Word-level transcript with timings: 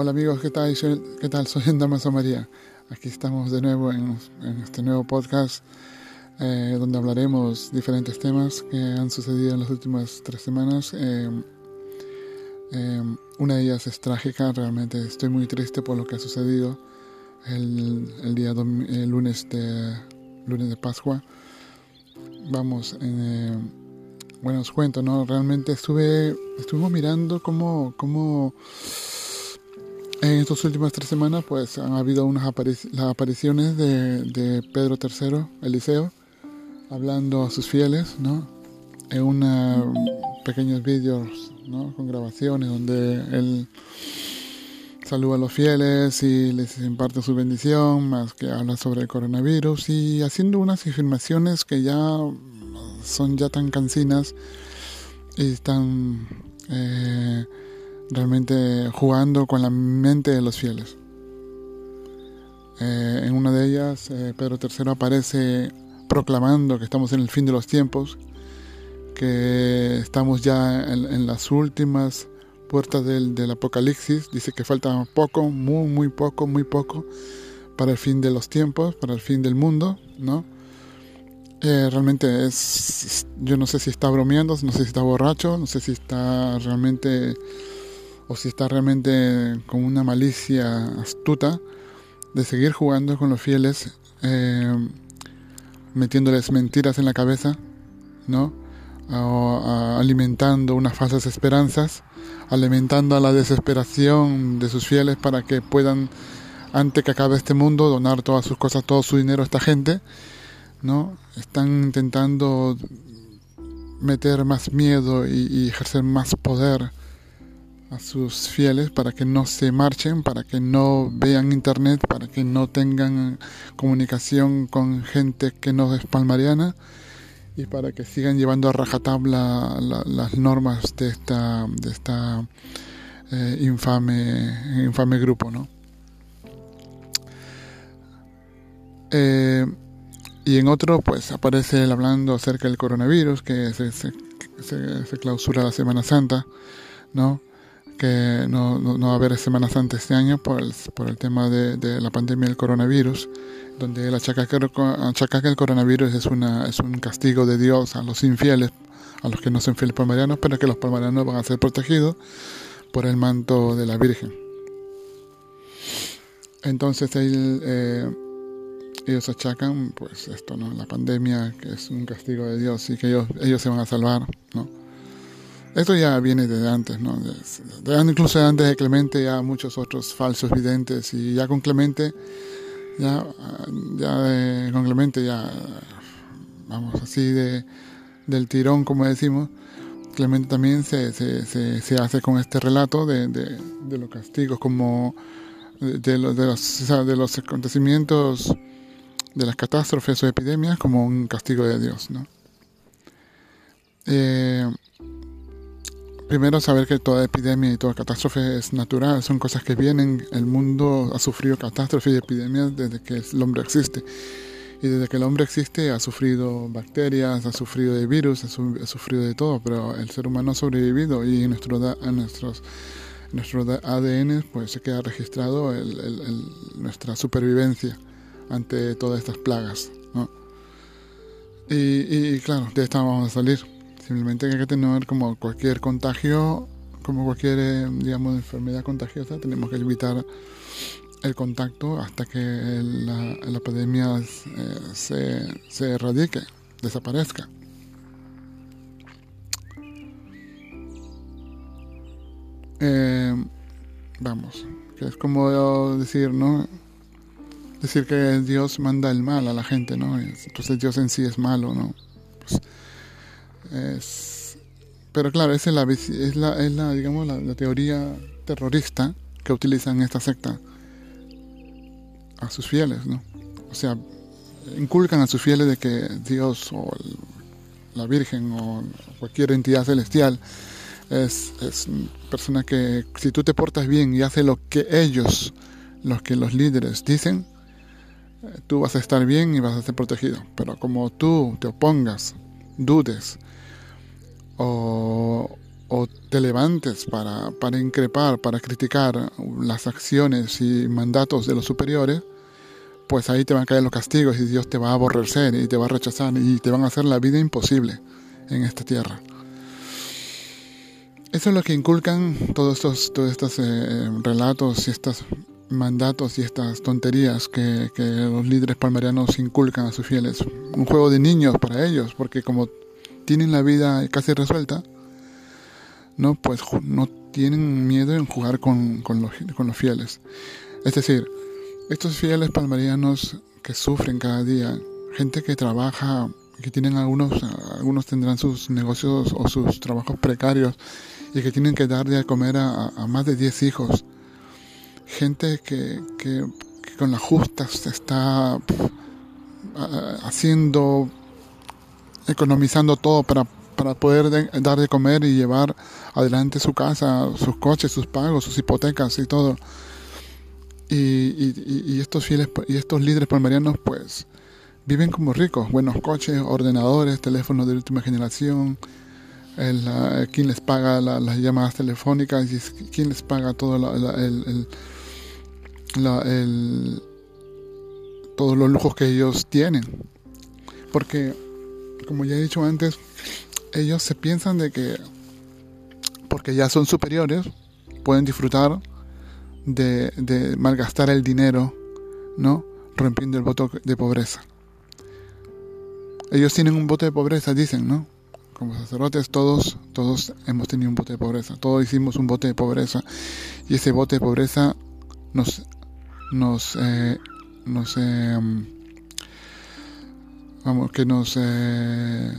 Hola 0.00 0.12
amigos, 0.12 0.38
¿qué 0.40 0.50
tal? 0.50 0.76
¿Qué 1.20 1.28
tal? 1.28 1.48
Soy 1.48 1.64
Damaso 1.74 2.12
María. 2.12 2.48
Aquí 2.88 3.08
estamos 3.08 3.50
de 3.50 3.60
nuevo 3.60 3.90
en, 3.90 4.16
este 4.62 4.80
nuevo 4.80 5.02
podcast 5.02 5.64
eh, 6.38 6.76
donde 6.78 6.98
hablaremos 6.98 7.72
diferentes 7.72 8.16
temas 8.16 8.62
que 8.62 8.76
han 8.76 9.10
sucedido 9.10 9.54
en 9.54 9.58
las 9.58 9.70
últimas 9.70 10.22
tres 10.24 10.42
semanas. 10.42 10.94
Eh, 10.94 11.42
eh, 12.70 13.02
una 13.40 13.56
de 13.56 13.62
ellas 13.64 13.88
es 13.88 14.00
trágica, 14.00 14.52
realmente 14.52 15.00
estoy 15.00 15.30
muy 15.30 15.48
triste 15.48 15.82
por 15.82 15.96
lo 15.96 16.06
que 16.06 16.14
ha 16.14 16.20
sucedido 16.20 16.78
el, 17.46 18.36
día 18.36 18.50
el 18.50 19.08
lunes, 19.08 19.48
de, 19.48 19.96
lunes 20.46 20.68
de 20.68 20.76
Pascua. 20.76 21.24
Vamos, 22.52 22.96
bueno, 24.42 24.60
os 24.60 24.70
cuento, 24.70 25.02
¿no? 25.02 25.24
Realmente 25.24 25.72
estuve, 25.72 26.36
estuvimos 26.56 26.92
mirando 26.92 27.42
cómo, 27.42 27.94
cómo 27.96 28.54
en 30.22 30.40
estas 30.40 30.64
últimas 30.64 30.92
tres 30.92 31.08
semanas 31.08 31.44
pues 31.46 31.78
han 31.78 31.92
habido 31.92 32.24
unas 32.26 32.44
las 32.92 33.06
apariciones 33.06 33.76
de, 33.76 34.62
Pedro 34.72 34.98
III, 35.00 35.46
Eliseo, 35.62 36.12
hablando 36.90 37.44
a 37.44 37.50
sus 37.50 37.66
fieles, 37.66 38.16
¿no? 38.18 38.46
En 39.10 39.22
una, 39.22 39.84
pequeños 40.44 40.82
vídeos, 40.82 41.52
¿no? 41.66 41.94
Con 41.94 42.08
grabaciones 42.08 42.68
donde 42.68 43.14
él 43.36 43.68
saluda 45.04 45.36
a 45.36 45.38
los 45.38 45.52
fieles 45.52 46.22
y 46.22 46.52
les 46.52 46.78
imparte 46.78 47.22
su 47.22 47.34
bendición, 47.34 48.10
más 48.10 48.34
que 48.34 48.50
habla 48.50 48.76
sobre 48.76 49.02
el 49.02 49.08
coronavirus 49.08 49.88
y 49.88 50.22
haciendo 50.22 50.58
unas 50.58 50.86
afirmaciones 50.86 51.64
que 51.64 51.82
ya 51.82 51.96
son 53.04 53.36
ya 53.36 53.48
tan 53.48 53.70
cansinas 53.70 54.34
y 55.36 55.54
tan... 55.56 56.26
Eh, 56.70 57.46
realmente 58.10 58.90
jugando 58.92 59.46
con 59.46 59.62
la 59.62 59.70
mente 59.70 60.30
de 60.30 60.42
los 60.42 60.56
fieles. 60.56 60.96
Eh, 62.80 63.22
en 63.24 63.34
una 63.34 63.52
de 63.52 63.66
ellas, 63.66 64.10
eh, 64.10 64.34
Pedro 64.36 64.58
III 64.62 64.90
aparece 64.90 65.72
proclamando 66.08 66.78
que 66.78 66.84
estamos 66.84 67.12
en 67.12 67.20
el 67.20 67.28
fin 67.28 67.44
de 67.44 67.52
los 67.52 67.66
tiempos, 67.66 68.18
que 69.14 69.98
estamos 69.98 70.42
ya 70.42 70.84
en, 70.84 71.26
las 71.26 71.50
últimas 71.50 72.28
puertas 72.68 73.04
del, 73.04 73.34
del, 73.34 73.50
Apocalipsis. 73.50 74.30
Dice 74.30 74.52
que 74.52 74.64
falta 74.64 75.06
poco, 75.12 75.50
muy, 75.50 75.88
muy 75.88 76.08
poco, 76.08 76.46
muy 76.46 76.62
poco 76.62 77.04
para 77.76 77.92
el 77.92 77.98
fin 77.98 78.20
de 78.20 78.30
los 78.30 78.48
tiempos, 78.48 78.94
para 78.94 79.14
el 79.14 79.20
fin 79.20 79.42
del 79.42 79.54
mundo, 79.54 79.98
¿no? 80.18 80.44
Eh, 81.60 81.88
realmente 81.90 82.46
es, 82.46 83.26
yo 83.40 83.56
no 83.56 83.66
sé 83.66 83.80
si 83.80 83.90
está 83.90 84.08
bromeando, 84.08 84.56
no 84.62 84.70
sé 84.70 84.78
si 84.78 84.84
está 84.84 85.02
borracho, 85.02 85.58
no 85.58 85.66
sé 85.66 85.80
si 85.80 85.92
está 85.92 86.56
realmente 86.60 87.34
o 88.28 88.36
si 88.36 88.48
está 88.48 88.68
realmente 88.68 89.60
con 89.66 89.82
una 89.82 90.04
malicia 90.04 90.84
astuta 91.00 91.58
de 92.34 92.44
seguir 92.44 92.72
jugando 92.72 93.18
con 93.18 93.30
los 93.30 93.40
fieles, 93.40 93.94
eh, 94.22 94.88
metiéndoles 95.94 96.52
mentiras 96.52 96.98
en 96.98 97.06
la 97.06 97.14
cabeza, 97.14 97.56
¿no? 98.26 98.52
alimentando 99.10 100.74
unas 100.74 100.92
falsas 100.94 101.24
esperanzas, 101.24 102.02
alimentando 102.50 103.16
a 103.16 103.20
la 103.20 103.32
desesperación 103.32 104.58
de 104.58 104.68
sus 104.68 104.86
fieles 104.86 105.16
para 105.16 105.42
que 105.42 105.62
puedan, 105.62 106.10
antes 106.74 107.02
que 107.02 107.12
acabe 107.12 107.36
este 107.36 107.54
mundo, 107.54 107.88
donar 107.88 108.20
todas 108.20 108.44
sus 108.44 108.58
cosas, 108.58 108.84
todo 108.84 109.02
su 109.02 109.16
dinero 109.16 109.42
a 109.42 109.44
esta 109.44 109.60
gente, 109.60 110.02
¿no? 110.82 111.16
Están 111.36 111.84
intentando 111.84 112.76
meter 114.02 114.44
más 114.44 114.74
miedo 114.74 115.26
y 115.26 115.68
ejercer 115.70 116.02
más 116.02 116.34
poder 116.34 116.92
a 117.90 117.98
sus 117.98 118.48
fieles 118.48 118.90
para 118.90 119.12
que 119.12 119.24
no 119.24 119.46
se 119.46 119.72
marchen, 119.72 120.22
para 120.22 120.44
que 120.44 120.60
no 120.60 121.10
vean 121.12 121.52
internet, 121.52 122.00
para 122.06 122.28
que 122.28 122.44
no 122.44 122.68
tengan 122.68 123.38
comunicación 123.76 124.66
con 124.66 125.04
gente 125.04 125.52
que 125.58 125.72
no 125.72 125.94
es 125.94 126.04
palmariana 126.06 126.74
y 127.56 127.66
para 127.66 127.92
que 127.92 128.04
sigan 128.04 128.38
llevando 128.38 128.68
a 128.68 128.72
rajatabla 128.72 129.78
las 129.80 130.36
normas 130.36 130.94
de 130.96 131.08
esta, 131.08 131.66
de 131.68 131.90
esta 131.90 132.46
eh, 133.32 133.58
infame, 133.60 134.84
infame 134.84 135.18
grupo, 135.18 135.50
¿no? 135.50 135.66
Eh, 139.10 139.66
y 140.44 140.58
en 140.58 140.68
otro, 140.68 141.00
pues 141.00 141.32
aparece 141.32 141.82
él 141.82 141.92
hablando 141.92 142.34
acerca 142.34 142.68
del 142.68 142.76
coronavirus, 142.76 143.42
que 143.42 143.72
se, 143.72 143.92
se, 143.92 144.12
se 144.60 145.16
clausura 145.18 145.62
la 145.62 145.72
Semana 145.72 146.02
Santa, 146.02 146.46
¿no? 147.12 147.40
Que 147.98 148.46
no, 148.48 148.80
va 148.98 149.12
a 149.12 149.14
haber 149.16 149.36
Semana 149.36 149.68
Santa 149.68 149.96
este 149.96 150.14
año 150.14 150.38
por 150.38 150.62
el, 150.62 150.72
por 150.94 151.08
el 151.08 151.18
tema 151.18 151.50
de, 151.50 152.00
la 152.00 152.10
pandemia 152.10 152.46
del 152.46 152.56
coronavirus, 152.56 153.28
donde 153.78 154.08
él 154.08 154.14
achaca 154.14 154.46
que, 154.46 154.56
el 154.56 155.56
coronavirus 155.56 156.14
es, 156.14 156.26
una, 156.26 156.66
es 156.66 156.78
un 156.80 156.98
castigo 157.00 157.44
de 157.44 157.58
Dios 157.58 157.96
a 157.96 158.02
los 158.02 158.24
infieles, 158.24 158.70
a 159.22 159.28
los 159.28 159.40
que 159.40 159.50
no 159.50 159.60
son 159.60 159.76
fieles 159.76 159.94
palmarianos, 159.94 160.38
pero 160.40 160.58
que 160.58 160.66
los 160.66 160.76
palmarianos 160.76 161.26
van 161.26 161.36
a 161.36 161.42
ser 161.42 161.58
protegidos 161.58 162.16
por 162.92 163.04
el 163.04 163.16
manto 163.16 163.76
de 163.76 163.86
la 163.86 163.98
Virgen. 163.98 164.32
Entonces 166.62 167.10
eh, 167.14 168.10
ellos 169.06 169.28
achacan 169.28 169.92
pues 169.94 170.28
esto, 170.28 170.56
¿no? 170.56 170.72
la 170.72 170.86
pandemia, 170.86 171.54
que 171.60 171.72
es 171.72 171.90
un 171.90 172.06
castigo 172.06 172.46
de 172.46 172.58
Dios 172.58 172.88
y 172.90 172.96
que 172.96 173.08
ellos, 173.08 173.26
ellos 173.40 173.60
se 173.60 173.68
van 173.68 173.80
a 173.80 173.86
salvar. 173.86 174.22
¿no? 174.54 174.77
Esto 175.74 175.94
ya 175.94 176.18
viene 176.20 176.46
desde 176.46 176.68
antes, 176.68 176.98
¿no? 177.00 177.20
incluso 178.08 178.44
antes 178.44 178.66
de 178.66 178.76
Clemente 178.76 179.22
ya 179.22 179.42
muchos 179.42 179.78
otros 179.78 180.12
falsos 180.14 180.50
videntes 180.50 181.14
y 181.14 181.34
ya 181.34 181.46
con 181.46 181.60
Clemente, 181.60 182.12
ya, 182.98 183.24
ya 183.96 184.72
con 184.72 184.84
Clemente 184.84 185.24
ya, 185.24 185.50
vamos, 186.66 187.00
así 187.02 187.32
de, 187.32 187.64
del 188.26 188.48
tirón 188.48 188.84
como 188.84 189.04
decimos, 189.04 189.50
Clemente 190.14 190.48
también 190.48 190.82
se, 190.82 191.12
se, 191.12 191.44
se, 191.80 191.94
hace 191.96 192.20
con 192.20 192.38
este 192.38 192.58
relato 192.58 193.06
de, 193.06 193.28
de, 193.28 193.98
los 193.98 194.10
castigos 194.10 194.58
como 194.58 195.14
de, 195.80 196.18
los, 196.18 196.36
de, 196.36 196.46
los, 196.46 196.88
de 197.06 197.16
los 197.16 197.38
acontecimientos 197.38 198.52
de 199.34 199.46
las 199.46 199.54
catástrofes 199.54 200.20
o 200.24 200.26
epidemias 200.26 200.76
como 200.78 201.06
un 201.06 201.28
castigo 201.28 201.64
de 201.64 201.78
Dios, 201.78 202.10
¿no? 202.10 202.26
Eh, 204.10 204.37
Primero, 206.28 206.60
saber 206.60 206.86
que 206.86 206.98
toda 206.98 207.24
epidemia 207.24 207.72
y 207.72 207.78
toda 207.78 207.94
catástrofe 207.94 208.58
es 208.58 208.74
natural, 208.74 209.22
son 209.22 209.38
cosas 209.38 209.64
que 209.64 209.74
vienen. 209.74 210.26
El 210.30 210.44
mundo 210.44 211.10
ha 211.14 211.18
sufrido 211.18 211.56
catástrofes 211.56 212.12
y 212.12 212.16
epidemias 212.18 212.76
desde 212.76 213.00
que 213.00 213.14
el 213.32 213.42
hombre 213.42 213.62
existe. 213.62 214.04
Y 214.82 214.88
desde 214.88 215.08
que 215.08 215.16
el 215.16 215.22
hombre 215.22 215.44
existe 215.44 215.90
ha 215.90 215.98
sufrido 215.98 216.68
bacterias, 216.68 217.46
ha 217.46 217.52
sufrido 217.52 217.94
de 217.94 218.06
virus, 218.06 218.44
ha, 218.44 218.48
sufrido 218.48 219.22
de 219.22 219.34
todo, 219.34 219.62
pero 219.64 219.96
el 219.96 220.10
ser 220.10 220.26
humano 220.26 220.50
ha 220.50 220.54
sobrevivido 220.54 221.24
y 221.24 221.44
en 221.44 221.50
nuestro, 221.50 221.78
nuestros, 221.78 222.62
nuestro 223.32 223.62
ADN 223.62 224.44
pues, 224.52 224.72
se 224.72 224.82
queda 224.82 225.00
registrado 225.00 225.72
nuestra 226.76 227.16
supervivencia 227.16 227.98
ante 228.50 228.94
todas 228.96 229.20
estas 229.20 229.38
plagas. 229.38 229.90
Y, 231.70 232.34
y 232.34 232.40
claro, 232.40 232.68
de 232.74 232.84
esta 232.84 232.98
vamos 232.98 233.30
a 233.30 233.34
salir. 233.34 233.77
Simplemente 234.08 234.46
hay 234.46 234.56
que 234.56 234.66
tener 234.66 235.04
como 235.04 235.36
cualquier 235.36 235.80
contagio, 235.80 236.66
como 237.02 237.26
cualquier, 237.26 237.58
eh, 237.58 237.88
digamos, 237.92 238.36
enfermedad 238.36 238.82
contagiosa, 238.82 239.36
tenemos 239.36 239.68
que 239.68 239.76
evitar 239.76 240.24
el 241.22 241.34
contacto 241.34 242.00
hasta 242.00 242.24
que 242.24 242.38
la, 242.38 243.34
la 243.34 243.58
epidemia 243.58 244.18
eh, 244.18 244.78
se, 244.94 245.46
se 245.68 245.90
erradique, 245.90 246.40
desaparezca. 246.80 247.50
Eh, 252.80 253.44
vamos, 254.20 254.64
que 254.98 255.04
es 255.04 255.18
como 255.18 255.98
decir, 255.98 256.32
¿no? 256.32 256.66
Decir 257.82 258.06
que 258.06 258.40
Dios 258.40 258.80
manda 258.80 259.10
el 259.10 259.22
mal 259.22 259.48
a 259.48 259.52
la 259.52 259.64
gente, 259.64 259.98
¿no? 259.98 260.18
Entonces 260.18 260.78
Dios 260.78 260.96
en 260.96 261.10
sí 261.10 261.24
es 261.24 261.38
malo, 261.38 261.74
¿no? 261.74 261.94
Es, 263.72 264.58
pero 265.12 265.30
claro, 265.32 265.52
esa 265.52 265.70
es 265.70 265.76
la, 265.76 265.82
es 265.92 266.36
la, 266.36 266.64
es 266.64 266.72
la 266.72 266.92
digamos, 266.92 267.26
la, 267.26 267.54
teoría 267.54 268.14
terrorista 268.44 269.14
que 269.44 269.52
utilizan 269.52 270.02
esta 270.02 270.20
secta 270.20 270.58
a 272.38 272.50
sus 272.50 272.66
fieles, 272.68 273.04
¿no? 273.06 273.22
O 273.70 273.74
sea, 273.74 273.96
inculcan 274.76 275.20
a 275.20 275.26
sus 275.26 275.42
fieles 275.42 275.66
de 275.66 275.76
que 275.76 276.08
Dios 276.24 276.70
o 276.72 276.90
la 277.94 278.06
Virgen 278.06 278.52
o 278.52 278.84
cualquier 279.18 279.52
entidad 279.52 279.84
celestial 279.84 280.38
es, 281.10 281.52
es 281.62 281.88
persona 282.30 282.62
que 282.62 283.04
si 283.16 283.32
tú 283.32 283.42
te 283.42 283.54
portas 283.54 283.86
bien 283.86 284.14
y 284.14 284.22
haces 284.22 284.44
lo 284.44 284.58
que 284.68 284.86
ellos, 284.90 285.52
los 286.02 286.22
que 286.22 286.36
los 286.36 286.54
líderes 286.54 287.04
dicen, 287.04 287.46
eh, 288.42 288.60
tú 288.66 288.80
vas 288.80 288.94
a 288.94 288.98
estar 288.98 289.24
bien 289.26 289.54
y 289.54 289.60
vas 289.60 289.74
a 289.74 289.82
ser 289.82 289.94
protegido. 289.94 290.42
Pero 290.54 290.78
como 290.78 291.10
tú 291.10 291.56
te 291.60 291.66
opongas, 291.66 292.34
dudes, 292.76 293.38
o, 294.58 295.48
te 296.28 296.40
levantes 296.40 297.06
para, 297.06 297.50
para 297.52 297.78
increpar, 297.78 298.38
para 298.38 298.60
criticar 298.60 299.32
las 299.60 299.86
acciones 299.86 300.60
y 300.60 300.86
mandatos 300.88 301.46
de 301.46 301.54
los 301.54 301.64
superiores, 301.64 302.22
pues 303.08 303.30
ahí 303.30 303.44
te 303.44 303.54
van 303.54 303.62
a 303.62 303.66
caer 303.66 303.82
los 303.82 303.90
castigos 303.90 304.38
y 304.38 304.44
Dios 304.44 304.68
te 304.68 304.76
va 304.76 304.90
a 304.90 304.92
aborrecer 304.92 305.54
y 305.54 305.66
te 305.66 305.78
va 305.78 305.86
a 305.86 305.88
rechazar 305.88 306.34
y 306.36 306.58
te 306.58 306.70
van 306.70 306.84
a 306.84 306.88
hacer 306.88 307.06
la 307.06 307.18
vida 307.18 307.38
imposible 307.38 307.98
en 308.50 308.64
esta 308.64 308.84
tierra. 308.84 309.20
Eso 311.32 311.50
es 311.50 311.54
lo 311.54 311.62
que 311.62 311.72
inculcan 311.72 312.36
todos 312.54 312.76
estos, 312.76 313.12
todos 313.12 313.30
estos 313.30 313.58
eh, 313.58 314.10
relatos 314.22 314.88
y 314.88 314.90
estos 314.90 315.24
mandatos 315.70 316.38
y 316.38 316.42
estas 316.42 316.82
tonterías 316.82 317.48
que, 317.48 317.90
que, 317.94 318.02
los 318.02 318.46
líderes 318.46 318.76
palmarianos 318.76 319.38
inculcan 319.38 319.86
a 319.86 319.92
sus 319.92 320.06
fieles. 320.06 320.42
Un 320.74 320.86
juego 320.86 321.10
de 321.10 321.18
niños 321.18 321.56
para 321.60 321.86
ellos, 321.86 322.14
porque 322.14 322.42
como 322.42 322.68
tienen 323.28 323.52
la 323.52 323.60
vida 323.60 324.08
casi 324.08 324.32
resuelta, 324.32 324.82
no 326.16 326.34
pues 326.34 326.62
no 326.80 327.06
tienen 327.30 327.86
miedo 327.86 328.14
en 328.14 328.24
jugar 328.24 328.58
con, 328.58 329.02
con, 329.02 329.20
los, 329.20 329.32
con 329.54 329.66
los 329.66 329.76
fieles. 329.76 330.22
Es 330.82 330.94
decir, 330.94 331.26
estos 331.90 332.16
fieles 332.16 332.50
palmarianos 332.50 333.36
que 333.62 333.74
sufren 333.74 334.18
cada 334.18 334.42
día, 334.44 334.78
gente 335.14 335.42
que 335.42 335.56
trabaja, 335.56 336.30
que 336.62 336.70
tienen 336.70 336.96
algunos, 336.96 337.42
algunos 337.78 338.06
tendrán 338.06 338.38
sus 338.38 338.70
negocios 338.70 339.34
o 339.36 339.46
sus 339.46 339.78
trabajos 339.78 340.18
precarios 340.18 340.78
y 341.34 341.42
que 341.42 341.52
tienen 341.52 341.74
que 341.74 341.86
dar 341.86 342.08
de 342.08 342.24
comer 342.24 342.56
a, 342.56 342.90
más 343.08 343.26
de 343.26 343.36
10 343.36 343.62
hijos. 343.64 344.06
Gente 345.04 345.60
que, 345.62 346.00
que, 346.16 346.46
con 346.98 347.10
la 347.10 347.18
justa 347.18 347.68
se 347.68 347.90
está 347.90 348.58
haciendo, 350.22 351.10
economizando 352.28 352.96
todo 352.96 353.22
para, 353.22 353.44
para 353.76 353.94
poder 353.94 354.50
dar 354.62 354.78
de 354.78 354.88
comer 354.88 355.24
y 355.24 355.34
llevar 355.34 355.74
adelante 356.14 356.60
su 356.60 356.74
casa, 356.74 357.28
sus 357.36 357.56
coches, 357.56 357.90
sus 357.90 358.06
pagos, 358.06 358.44
sus 358.44 358.56
hipotecas 358.58 359.18
y 359.18 359.26
todo. 359.26 359.56
Y, 360.88 360.96
y, 360.96 361.84
y 361.86 362.00
estos 362.00 362.24
fieles 362.24 362.48
y 362.66 362.76
estos 362.76 363.02
líderes 363.02 363.28
palmarianos 363.28 363.76
pues 363.84 364.26
viven 364.88 365.10
como 365.10 365.34
ricos, 365.34 365.70
buenos 365.70 366.00
coches, 366.00 366.40
ordenadores, 366.42 367.20
teléfonos 367.20 367.66
de 367.66 367.74
última 367.74 368.00
generación, 368.00 368.78
el, 369.58 369.84
quién 370.32 370.46
les 370.46 370.62
paga 370.62 371.00
las 371.00 371.36
llamadas 371.38 371.74
telefónicas 371.74 372.50
y 372.50 372.84
quién 372.86 373.10
les 373.10 373.22
paga 373.22 373.52
todo 373.52 373.76
el, 373.76 374.66
todos 378.36 378.56
los 378.56 378.70
lujos 378.70 378.94
que 378.94 379.06
ellos 379.06 379.46
tienen. 379.46 379.82
Porque, 380.90 381.34
como 382.06 382.24
ya 382.24 382.36
he 382.36 382.42
dicho 382.42 382.64
antes, 382.64 382.98
ellos 383.72 384.02
se 384.02 384.14
piensan 384.14 384.58
de 384.58 384.70
que 384.70 384.96
porque 386.28 386.54
ya 386.54 386.68
son 386.68 386.86
superiores, 386.86 387.46
pueden 388.04 388.24
disfrutar 388.24 388.80
de, 389.66 390.56
malgastar 390.58 391.10
el 391.10 391.22
dinero, 391.22 391.74
¿no? 392.36 392.64
Rompiendo 392.96 393.38
el 393.38 393.44
voto 393.44 393.70
de 393.84 393.96
pobreza. 393.96 394.42
Ellos 396.30 396.52
tienen 396.52 396.74
un 396.74 396.86
voto 396.86 397.06
de 397.06 397.12
pobreza, 397.12 397.54
dicen, 397.54 397.88
¿no? 397.88 398.06
como 398.52 398.74
sacerdotes 398.74 399.30
todos, 399.30 399.78
todos 399.92 400.34
hemos 400.48 400.66
tenido 400.66 400.88
un 400.88 400.96
bote 400.96 401.12
de 401.12 401.18
pobreza, 401.18 401.56
todos 401.56 401.84
hicimos 401.84 402.16
un 402.16 402.26
bote 402.26 402.48
de 402.48 402.54
pobreza 402.56 403.04
y 403.68 403.76
ese 403.76 403.92
bote 403.92 404.16
de 404.16 404.20
pobreza 404.20 404.74
nos, 405.32 405.62
nos, 406.32 406.76
eh, 406.80 407.18
nos 407.66 407.96
eh, 407.96 408.36
vamos, 410.64 410.90
que 410.90 411.04
nos 411.04 411.36
eh, 411.36 412.32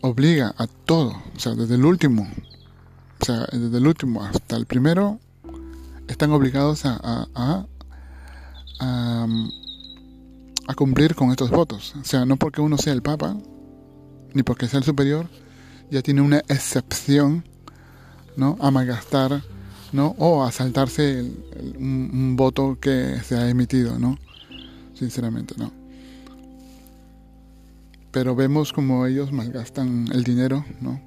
obliga 0.00 0.54
a 0.56 0.66
todo, 0.66 1.10
o 1.10 1.38
sea, 1.38 1.54
desde 1.54 1.74
el 1.74 1.84
último, 1.84 2.28
o 3.20 3.24
sea, 3.24 3.46
desde 3.52 3.78
el 3.78 3.86
último 3.86 4.22
hasta 4.22 4.56
el 4.56 4.66
primero, 4.66 5.20
están 6.08 6.30
obligados 6.32 6.84
a, 6.84 6.98
a, 7.02 7.66
a, 8.80 9.26
a 10.66 10.74
cumplir 10.74 11.14
con 11.14 11.30
estos 11.30 11.50
votos, 11.50 11.94
o 12.00 12.04
sea, 12.04 12.24
no 12.24 12.36
porque 12.36 12.60
uno 12.60 12.78
sea 12.78 12.92
el 12.92 13.02
Papa, 13.02 13.36
ni 14.34 14.42
porque 14.42 14.68
sea 14.68 14.78
el 14.78 14.84
superior, 14.84 15.28
ya 15.90 16.02
tiene 16.02 16.20
una 16.20 16.38
excepción 16.48 17.44
¿no? 18.36 18.56
a 18.60 18.70
malgastar 18.70 19.42
¿no? 19.92 20.14
o 20.18 20.44
a 20.44 20.52
saltarse 20.52 21.30
un, 21.78 22.36
voto 22.36 22.78
que 22.80 23.20
se 23.24 23.36
ha 23.36 23.48
emitido, 23.48 23.98
¿no? 23.98 24.18
Sinceramente, 24.94 25.54
¿no? 25.56 25.72
Pero 28.10 28.34
vemos 28.34 28.72
como 28.72 29.06
ellos 29.06 29.32
malgastan 29.32 30.08
el 30.12 30.24
dinero, 30.24 30.64
¿no? 30.80 31.00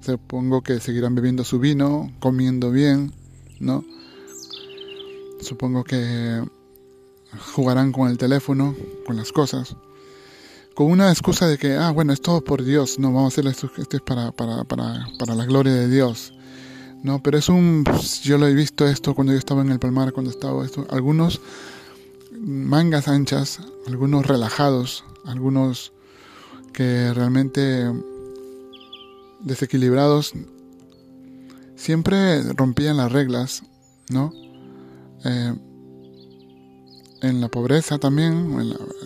Supongo 0.00 0.62
que 0.62 0.80
seguirán 0.80 1.14
bebiendo 1.14 1.44
su 1.44 1.58
vino, 1.58 2.10
comiendo 2.20 2.70
bien, 2.70 3.12
¿no? 3.60 3.84
Supongo 5.40 5.84
que 5.84 6.42
jugarán 7.54 7.92
con 7.92 8.10
el 8.10 8.18
teléfono, 8.18 8.74
con 9.06 9.16
las 9.16 9.32
cosas 9.32 9.76
con 10.74 10.90
una 10.90 11.10
excusa 11.10 11.46
de 11.46 11.58
que, 11.58 11.74
ah, 11.74 11.90
bueno, 11.90 12.12
es 12.12 12.20
todo 12.20 12.42
por 12.42 12.64
Dios, 12.64 12.98
no, 12.98 13.12
vamos 13.12 13.24
a 13.24 13.40
hacer 13.40 13.46
esto, 13.46 13.70
esto 13.76 13.96
es 13.96 14.02
para, 14.02 14.32
para, 14.32 14.64
para, 14.64 15.06
para 15.18 15.34
la 15.34 15.44
gloria 15.44 15.72
de 15.72 15.88
Dios. 15.88 16.32
No, 17.02 17.22
pero 17.22 17.38
es 17.38 17.48
un, 17.48 17.84
yo 18.22 18.38
lo 18.38 18.46
he 18.46 18.54
visto 18.54 18.86
esto 18.86 19.14
cuando 19.14 19.32
yo 19.32 19.38
estaba 19.38 19.62
en 19.62 19.70
el 19.70 19.78
Palmar, 19.78 20.12
cuando 20.12 20.30
estaba 20.30 20.64
esto, 20.64 20.86
algunos 20.90 21.40
mangas 22.32 23.08
anchas, 23.08 23.60
algunos 23.86 24.26
relajados, 24.26 25.04
algunos 25.24 25.92
que 26.72 27.12
realmente 27.14 27.90
desequilibrados, 29.40 30.32
siempre 31.76 32.42
rompían 32.54 32.96
las 32.96 33.12
reglas, 33.12 33.62
¿no? 34.08 34.32
Eh, 35.24 35.54
en 37.22 37.40
la 37.40 37.48
pobreza 37.48 37.98
también, 37.98 38.32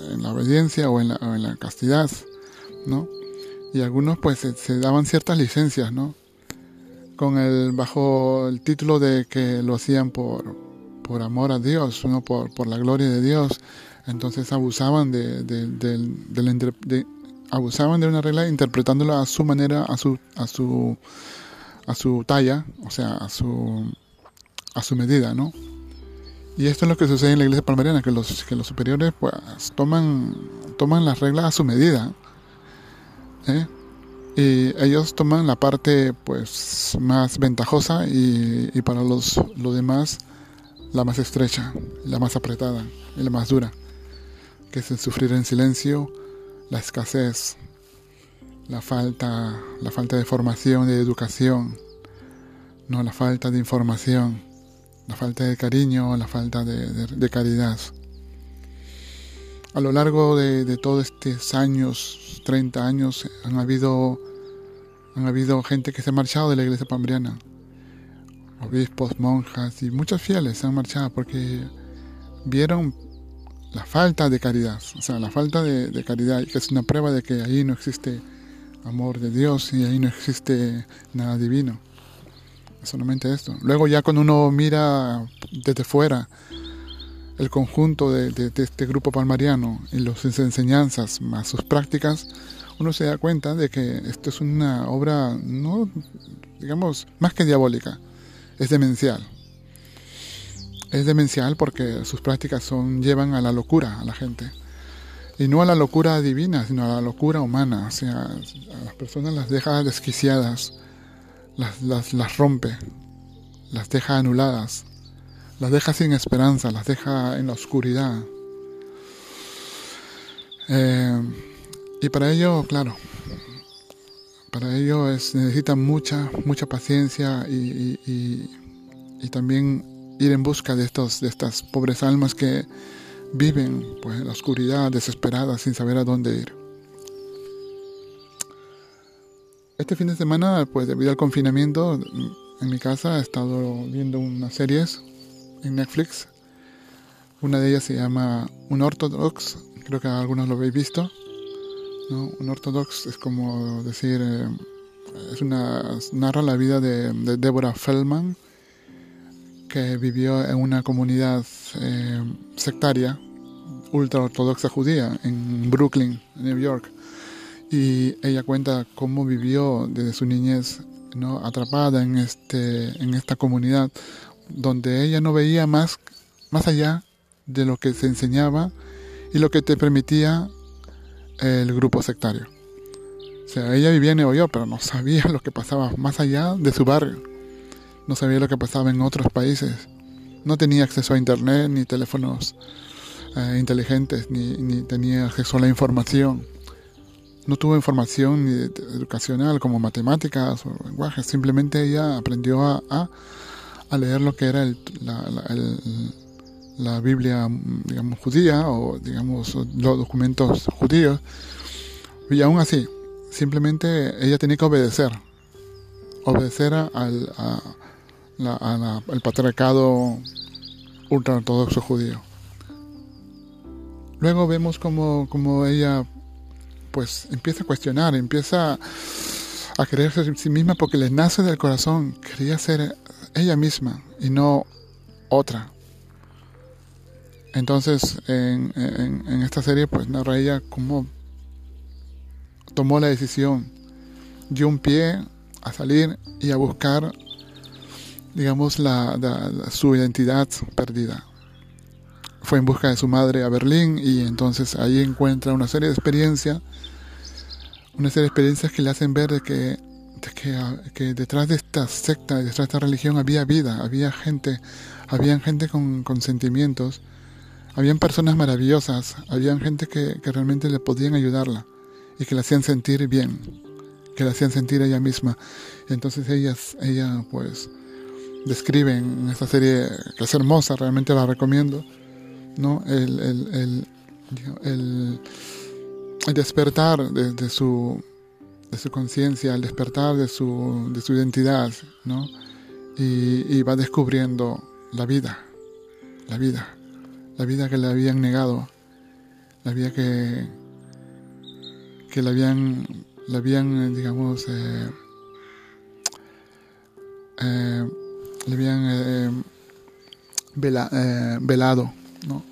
en 0.07 0.23
la, 0.23 0.33
obediencia 0.33 0.89
o 0.91 1.01
en 1.01 1.09
la, 1.09 1.57
castidad, 1.59 2.11
¿no? 2.87 3.09
Y 3.75 3.83
algunos 3.83 4.19
pues 4.19 4.39
se, 4.39 4.79
daban 4.79 5.05
ciertas 5.05 5.37
licencias, 5.37 5.93
¿no? 5.93 6.15
Con 7.17 7.39
el, 7.39 7.73
bajo 7.73 8.49
el 8.49 8.61
título 8.61 8.99
de 8.99 9.27
que 9.27 9.63
lo 9.63 9.75
hacían 9.75 10.11
por, 10.11 10.57
por 11.03 11.23
amor 11.23 11.53
a 11.53 11.59
Dios, 11.59 12.05
¿no? 12.07 12.23
Por, 12.23 12.53
por 12.55 12.67
la 12.67 12.79
gloria 12.79 13.09
de 13.09 13.21
Dios. 13.21 13.61
Entonces 14.07 14.53
abusaban 14.53 15.11
de, 15.11 15.43
de, 15.43 17.07
abusaban 17.51 18.01
de 18.01 18.07
una 18.07 18.21
regla 18.21 18.49
interpretándola 18.49 19.21
a 19.21 19.27
su 19.27 19.45
manera, 19.45 19.85
a 19.85 19.97
su, 19.97 20.19
a 20.37 20.47
su, 20.47 20.97
a 21.87 21.95
su 21.95 22.25
talla, 22.25 22.65
o 22.85 22.91
sea, 22.91 23.17
a 23.17 23.29
su, 23.29 23.93
a 24.75 24.83
su 24.83 24.97
medida, 24.97 25.35
¿no? 25.35 25.53
Y 26.57 26.67
esto 26.67 26.87
es 26.87 26.89
lo 26.89 26.97
que 26.97 27.07
sucede 27.07 27.33
en 27.33 27.39
la 27.39 27.45
iglesia 27.45 27.65
palmariana, 27.65 28.01
que 28.01 28.11
los, 28.11 28.45
que 28.45 28.57
los 28.57 28.67
superiores 28.67 29.13
pues 29.19 29.35
toman, 29.75 30.35
toman 30.79 31.05
las 31.05 31.21
reglas 31.21 31.45
a 31.45 31.51
su 31.51 31.65
medida. 31.65 32.13
¿eh? 33.47 33.67
Y 34.37 34.83
ellos 34.83 35.15
toman 35.15 35.47
la 35.47 35.57
parte 35.57 36.15
pues 36.25 36.97
más 36.99 37.39
ventajosa 37.39 38.07
y, 38.07 38.71
y 38.73 38.83
para 38.83 39.03
los, 39.03 39.39
los 39.57 39.75
demás 39.75 40.19
la 40.93 41.05
más 41.05 41.19
estrecha, 41.19 41.75
la 42.05 42.19
más 42.19 42.37
apretada 42.37 42.85
y 43.17 43.23
la 43.23 43.31
más 43.31 43.49
dura, 43.49 43.71
que 44.71 44.81
es 44.81 44.91
el 44.91 44.99
sufrir 44.99 45.33
en 45.33 45.45
silencio, 45.45 46.13
la 46.71 46.79
escasez, 46.79 47.57
la 48.69 48.81
falta, 48.81 49.61
la 49.81 49.91
falta 49.91 50.17
de 50.17 50.25
formación, 50.25 50.87
de 50.87 51.01
educación, 51.01 51.79
no 52.89 53.03
la 53.03 53.13
falta 53.13 53.51
de 53.51 53.59
información 53.59 54.47
la 55.07 55.15
falta 55.15 55.45
de 55.45 55.57
cariño, 55.57 56.17
la 56.17 56.27
falta 56.27 56.65
de, 56.65 57.31
caridad. 57.31 57.79
A 59.75 59.81
lo 59.81 59.93
largo 59.93 60.37
de, 60.37 60.77
todos 60.79 61.07
estos 61.07 61.55
años, 61.55 62.43
30 62.45 62.87
años, 62.87 63.29
han 63.45 63.59
habido, 63.59 64.19
han 65.15 65.27
habido 65.27 65.63
gente 65.63 65.93
que 65.93 66.03
se 66.03 66.11
ha 66.11 66.13
marchado 66.13 66.51
de 66.51 66.57
la 66.57 66.65
iglesia 66.65 66.87
pambriana, 66.87 67.39
obispos, 68.61 69.19
monjas 69.21 69.83
y 69.83 69.91
muchos 69.91 70.21
fieles 70.23 70.59
se 70.59 70.67
han 70.67 70.75
marchado 70.75 71.11
porque 71.11 71.63
vieron 72.45 72.95
la 73.77 73.85
falta 73.85 74.29
de 74.29 74.41
caridad, 74.41 74.81
o 74.97 75.03
sea, 75.03 75.19
la 75.19 75.31
falta 75.31 75.63
de, 75.63 75.89
de 75.89 76.05
caridad, 76.05 76.45
que 76.45 76.59
es 76.59 76.71
una 76.71 76.83
prueba 76.83 77.13
de 77.13 77.23
que 77.23 77.43
ahí 77.43 77.63
no 77.63 77.75
existe 77.75 78.21
amor 78.85 79.21
de 79.21 79.31
Dios 79.31 79.73
y 79.73 79.85
ahí 79.85 79.99
no 79.99 80.09
existe 80.09 80.87
nada 81.13 81.39
divino 81.39 81.79
solamente 82.87 83.33
esto. 83.33 83.55
Luego 83.63 83.87
ya 83.87 84.03
cuando 84.03 84.23
uno 84.23 84.51
mira 84.51 85.27
desde 85.53 85.85
fuera 85.85 86.29
el 87.39 87.51
conjunto 87.51 88.11
de, 88.13 88.51
este 88.57 88.87
grupo 88.87 89.13
palmariano 89.13 89.81
y 89.93 89.99
sus 90.15 90.39
enseñanzas 90.39 91.21
más 91.21 91.49
sus 91.49 91.63
prácticas, 91.63 92.29
uno 92.79 92.93
se 92.93 93.05
da 93.05 93.19
cuenta 93.19 93.55
de 93.55 93.69
que 93.69 93.99
esto 93.99 94.31
es 94.31 94.41
una 94.41 94.89
obra, 94.89 95.37
no, 95.43 95.91
digamos, 96.61 97.07
más 97.19 97.35
que 97.35 97.45
diabólica, 97.45 97.99
es 98.59 98.71
demencial. 98.71 99.27
Es 100.91 101.07
demencial 101.07 101.57
porque 101.57 102.05
sus 102.05 102.21
prácticas 102.21 102.63
son, 102.63 103.03
llevan 103.03 103.35
a 103.35 103.41
la 103.41 103.53
locura 103.53 104.01
a 104.01 104.05
la 104.05 104.13
gente. 104.13 104.51
Y 105.39 105.49
no 105.49 105.61
a 105.61 105.67
la 105.67 105.75
locura 105.75 106.21
divina, 106.21 106.65
sino 106.67 106.85
a 106.85 106.95
la 106.97 107.01
locura 107.01 107.41
humana. 107.41 107.87
O 107.89 107.91
sea, 107.91 108.23
a 108.23 108.85
las 108.85 108.95
personas 108.95 109.35
las 109.35 109.51
deja 109.51 109.83
desquiciadas 109.83 110.73
las, 111.57 111.83
las, 111.83 112.13
las 112.13 112.37
rompe, 112.37 112.77
las 113.73 113.89
deja 113.89 114.19
anuladas, 114.19 114.85
las 115.59 115.71
deja 115.71 115.93
sin 115.93 116.13
esperanza, 116.13 116.71
las 116.71 116.87
deja 116.87 117.39
en 117.39 117.47
la 117.47 117.55
oscuridad. 117.55 118.23
Eh, 120.69 121.23
y 122.03 122.09
para 122.09 122.31
ello, 122.31 122.65
claro, 122.69 122.97
para 124.51 124.77
ello 124.77 125.11
es, 125.11 125.35
necesita 125.35 125.75
mucha, 125.75 126.31
mucha 126.45 126.67
paciencia 126.67 127.47
y, 127.49 127.99
y, 128.07 129.29
también 129.31 129.85
ir 130.19 130.33
en 130.33 130.43
busca 130.43 130.77
de, 130.77 130.85
estos, 130.85 131.21
de 131.21 131.29
estas 131.29 131.63
pobres 131.63 132.03
almas 132.03 132.35
que 132.35 132.65
viven 133.33 133.97
pues, 134.03 134.21
en 134.21 134.27
la 134.27 134.33
oscuridad, 134.33 134.91
desesperadas, 134.91 135.63
sin 135.63 135.75
saber 135.75 135.97
a 135.97 136.05
dónde 136.05 136.37
ir. 136.37 136.53
Este 139.79 139.95
fin 139.95 140.07
de 140.07 140.17
semana, 140.17 140.67
pues 140.73 140.87
debido 140.87 141.11
al 141.11 141.17
confinamiento, 141.17 142.01
en 142.61 142.71
mi 142.71 142.79
casa 142.79 143.19
he 143.19 143.21
estado 143.21 143.85
viendo 143.85 144.19
unas 144.19 144.55
series 144.55 145.03
en 145.63 145.77
Netflix. 145.77 146.29
Una 147.43 147.61
de 147.61 147.69
ellas 147.69 147.85
se 147.85 147.95
llama 147.95 148.49
Un 148.71 148.81
Ortodox, 148.81 149.59
creo 149.85 150.01
que 150.01 150.09
algunos 150.09 150.49
lo 150.49 150.55
habéis 150.55 150.73
visto. 150.73 151.11
¿no? 152.09 152.31
Un 152.41 152.49
Ortodox 152.49 153.07
es 153.07 153.19
como 153.19 153.83
decir, 153.83 154.21
eh, 154.23 154.49
es 155.33 155.43
una, 155.43 155.99
narra 156.13 156.41
la 156.41 156.57
vida 156.57 156.81
de, 156.81 157.13
de 157.13 157.37
Deborah 157.37 157.75
Feldman, 157.75 158.35
que 159.77 159.99
vivió 159.99 160.43
en 160.43 160.57
una 160.57 160.83
comunidad 160.83 161.45
eh, 161.79 162.25
sectaria, 162.57 163.19
ultra 163.93 164.23
ortodoxa 164.23 164.71
judía, 164.71 165.21
en 165.23 165.71
Brooklyn, 165.71 166.19
New 166.35 166.59
York 166.59 166.91
y 167.71 168.15
ella 168.27 168.43
cuenta 168.43 168.87
cómo 168.95 169.27
vivió 169.27 169.87
desde 169.87 170.15
su 170.15 170.25
niñez 170.25 170.81
¿no? 171.15 171.45
atrapada 171.45 172.03
en, 172.03 172.17
este, 172.17 172.87
en 173.03 173.13
esta 173.13 173.37
comunidad 173.37 173.91
donde 174.49 175.05
ella 175.05 175.21
no 175.21 175.35
veía 175.35 175.67
más, 175.67 175.99
más 176.51 176.69
allá 176.69 177.05
de 177.45 177.67
lo 177.67 177.77
que 177.77 177.93
se 177.93 178.07
enseñaba 178.07 178.71
y 179.35 179.39
lo 179.41 179.51
que 179.51 179.61
te 179.61 179.77
permitía 179.77 180.49
el 181.41 181.75
grupo 181.75 182.01
sectario. 182.03 182.47
O 183.45 183.49
sea, 183.51 183.75
ella 183.77 183.91
vivía 183.91 184.13
en 184.13 184.17
Nueva 184.17 184.35
York, 184.35 184.51
pero 184.55 184.65
no 184.65 184.79
sabía 184.81 185.25
lo 185.31 185.41
que 185.41 185.53
pasaba 185.53 185.93
más 185.99 186.19
allá 186.19 186.55
de 186.55 186.73
su 186.73 186.87
barrio. 186.87 187.36
No 188.07 188.17
sabía 188.17 188.41
lo 188.41 188.49
que 188.49 188.57
pasaba 188.57 188.91
en 188.91 189.01
otros 189.01 189.27
países. 189.33 189.89
No 190.45 190.57
tenía 190.57 190.85
acceso 190.85 191.15
a 191.15 191.19
internet, 191.19 191.69
ni 191.71 191.85
teléfonos 191.85 192.55
eh, 193.37 193.57
inteligentes, 193.59 194.31
ni, 194.31 194.57
ni 194.59 194.83
tenía 194.83 195.27
acceso 195.27 195.57
a 195.57 195.61
la 195.61 195.69
información 195.69 196.45
no 197.47 197.57
tuvo 197.57 197.77
información 197.77 198.45
ni 198.45 198.53
educacional 198.97 199.61
como 199.61 199.79
matemáticas 199.79 200.67
o 200.67 200.77
lenguajes, 200.85 201.27
simplemente 201.27 201.83
ella 201.83 202.19
aprendió 202.19 202.63
a, 202.63 203.09
a, 203.89 203.99
leer 203.99 204.21
lo 204.21 204.35
que 204.35 204.47
era 204.47 204.63
el, 204.65 204.77
la, 205.01 205.25
la, 206.79 207.01
Biblia, 207.01 207.49
digamos, 207.85 208.19
judía 208.19 208.69
o, 208.69 208.99
digamos, 208.99 209.55
los 209.55 209.99
documentos 209.99 210.65
judíos. 210.75 211.21
Y 212.29 212.43
aún 212.43 212.59
así, 212.59 212.87
simplemente 213.31 214.13
ella 214.25 214.39
tenía 214.39 214.57
que 214.57 214.65
obedecer, 214.65 215.13
obedecer 216.25 216.75
al 216.75 217.33
a, 217.39 217.61
el 218.39 219.21
patriarcado 219.21 220.19
ultraortodoxo 221.11 221.81
judío. 221.81 222.21
Luego 224.19 224.47
vemos 224.47 224.79
como, 224.79 225.29
como 225.29 225.67
ella 225.67 226.05
pues 226.91 227.29
empieza 227.31 227.63
a 227.63 227.67
cuestionar, 227.67 228.15
empieza 228.15 228.79
a 229.79 229.87
creerse 229.87 230.23
en 230.23 230.37
sí 230.37 230.49
misma 230.49 230.75
porque 230.75 230.97
le 230.97 231.11
nace 231.11 231.43
del 231.43 231.59
corazón, 231.59 232.15
quería 232.15 232.57
ser 232.57 232.97
ella 233.35 233.57
misma 233.57 234.03
y 234.19 234.31
no 234.31 234.65
otra. 235.29 235.71
Entonces, 237.53 238.19
en, 238.29 238.73
esta 239.43 239.63
serie, 239.63 239.87
pues 239.87 240.09
narra 240.09 240.39
ella 240.39 240.63
cómo 240.69 241.07
tomó 242.75 243.01
la 243.01 243.07
decisión, 243.07 243.67
dio 244.51 244.69
un 244.69 244.79
pie 244.79 245.19
a 245.63 245.73
salir 245.73 246.19
y 246.39 246.51
a 246.51 246.57
buscar, 246.57 247.13
digamos, 248.37 248.79
su 249.71 249.97
identidad 249.97 250.47
perdida 250.75 251.25
fue 252.43 252.59
en 252.59 252.65
busca 252.65 252.91
de 252.91 252.97
su 252.97 253.09
madre 253.09 253.43
a 253.43 253.49
Berlín 253.49 253.99
y 253.99 254.21
entonces 254.21 254.77
ahí 254.77 255.01
encuentra 255.01 255.53
una 255.53 255.67
serie 255.67 255.89
de 255.89 255.95
experiencias, 255.95 256.61
una 257.95 258.11
serie 258.11 258.23
de 258.23 258.29
experiencias 258.29 258.71
que 258.71 258.83
le 258.83 258.91
hacen 258.91 259.15
ver 259.15 259.33
de 259.33 259.41
que, 259.41 259.79
que, 260.95 261.15
detrás 261.15 261.49
de 261.49 261.57
esta 261.57 261.89
secta, 261.89 262.37
detrás 262.37 262.57
de 262.57 262.63
esta 262.65 262.79
religión 262.79 263.17
había 263.17 263.45
vida, 263.45 263.83
había 263.83 264.13
gente, 264.13 264.61
había 265.09 265.41
gente 265.41 265.69
con, 265.69 266.05
con 266.05 266.21
sentimientos, 266.21 267.01
habían 267.75 267.99
personas 267.99 268.37
maravillosas, 268.37 269.17
habían 269.29 269.61
gente 269.61 269.89
que, 269.89 270.21
que 270.23 270.31
realmente 270.31 270.69
le 270.69 270.79
podían 270.79 271.15
ayudarla 271.15 271.67
y 272.19 272.27
que 272.27 272.35
la 272.35 272.43
hacían 272.43 272.63
sentir 272.63 273.09
bien, 273.09 273.41
que 274.15 274.25
la 274.25 274.31
hacían 274.31 274.53
sentir 274.53 274.83
ella 274.83 275.01
misma. 275.01 275.37
entonces 275.89 276.29
ellas, 276.29 276.77
ella 276.81 277.25
pues 277.31 277.71
describen 278.47 279.19
en 279.21 279.29
esta 279.29 279.47
serie 279.47 279.87
que 280.17 280.25
es 280.25 280.35
hermosa, 280.35 280.77
realmente 280.77 281.15
la 281.15 281.27
recomiendo 281.27 281.85
¿no? 282.57 282.83
El, 282.87 283.21
el, 283.21 283.87
el, 284.63 285.21
el 286.27 286.35
despertar 286.35 287.11
de, 287.11 287.49
su, 287.49 288.03
de 288.71 288.79
su 288.79 288.91
conciencia, 288.91 289.55
el 289.55 289.61
despertar 289.61 290.17
de 290.17 290.29
su, 290.29 290.91
de 290.93 291.01
su 291.01 291.15
identidad, 291.15 291.73
¿no? 292.05 292.27
Y, 292.99 293.63
va 293.63 293.77
descubriendo 293.77 294.63
la 294.93 295.05
vida, 295.05 295.39
la 296.29 296.39
vida, 296.39 296.75
la 297.37 297.45
vida 297.45 297.69
que 297.69 297.77
le 297.77 297.89
habían 297.89 298.23
negado, 298.23 298.69
la 299.65 299.75
vida 299.75 299.93
que, 299.93 300.49
que 302.11 302.23
le 302.23 302.31
habían, 302.31 302.87
le 303.29 303.37
habían 303.37 303.95
digamos, 303.95 304.47
eh, 304.49 304.91
eh, 307.43 307.87
le 308.47 308.55
habían 308.55 309.43
eh, 310.55 311.39
velado 311.41 311.93
¿no? 312.27 312.43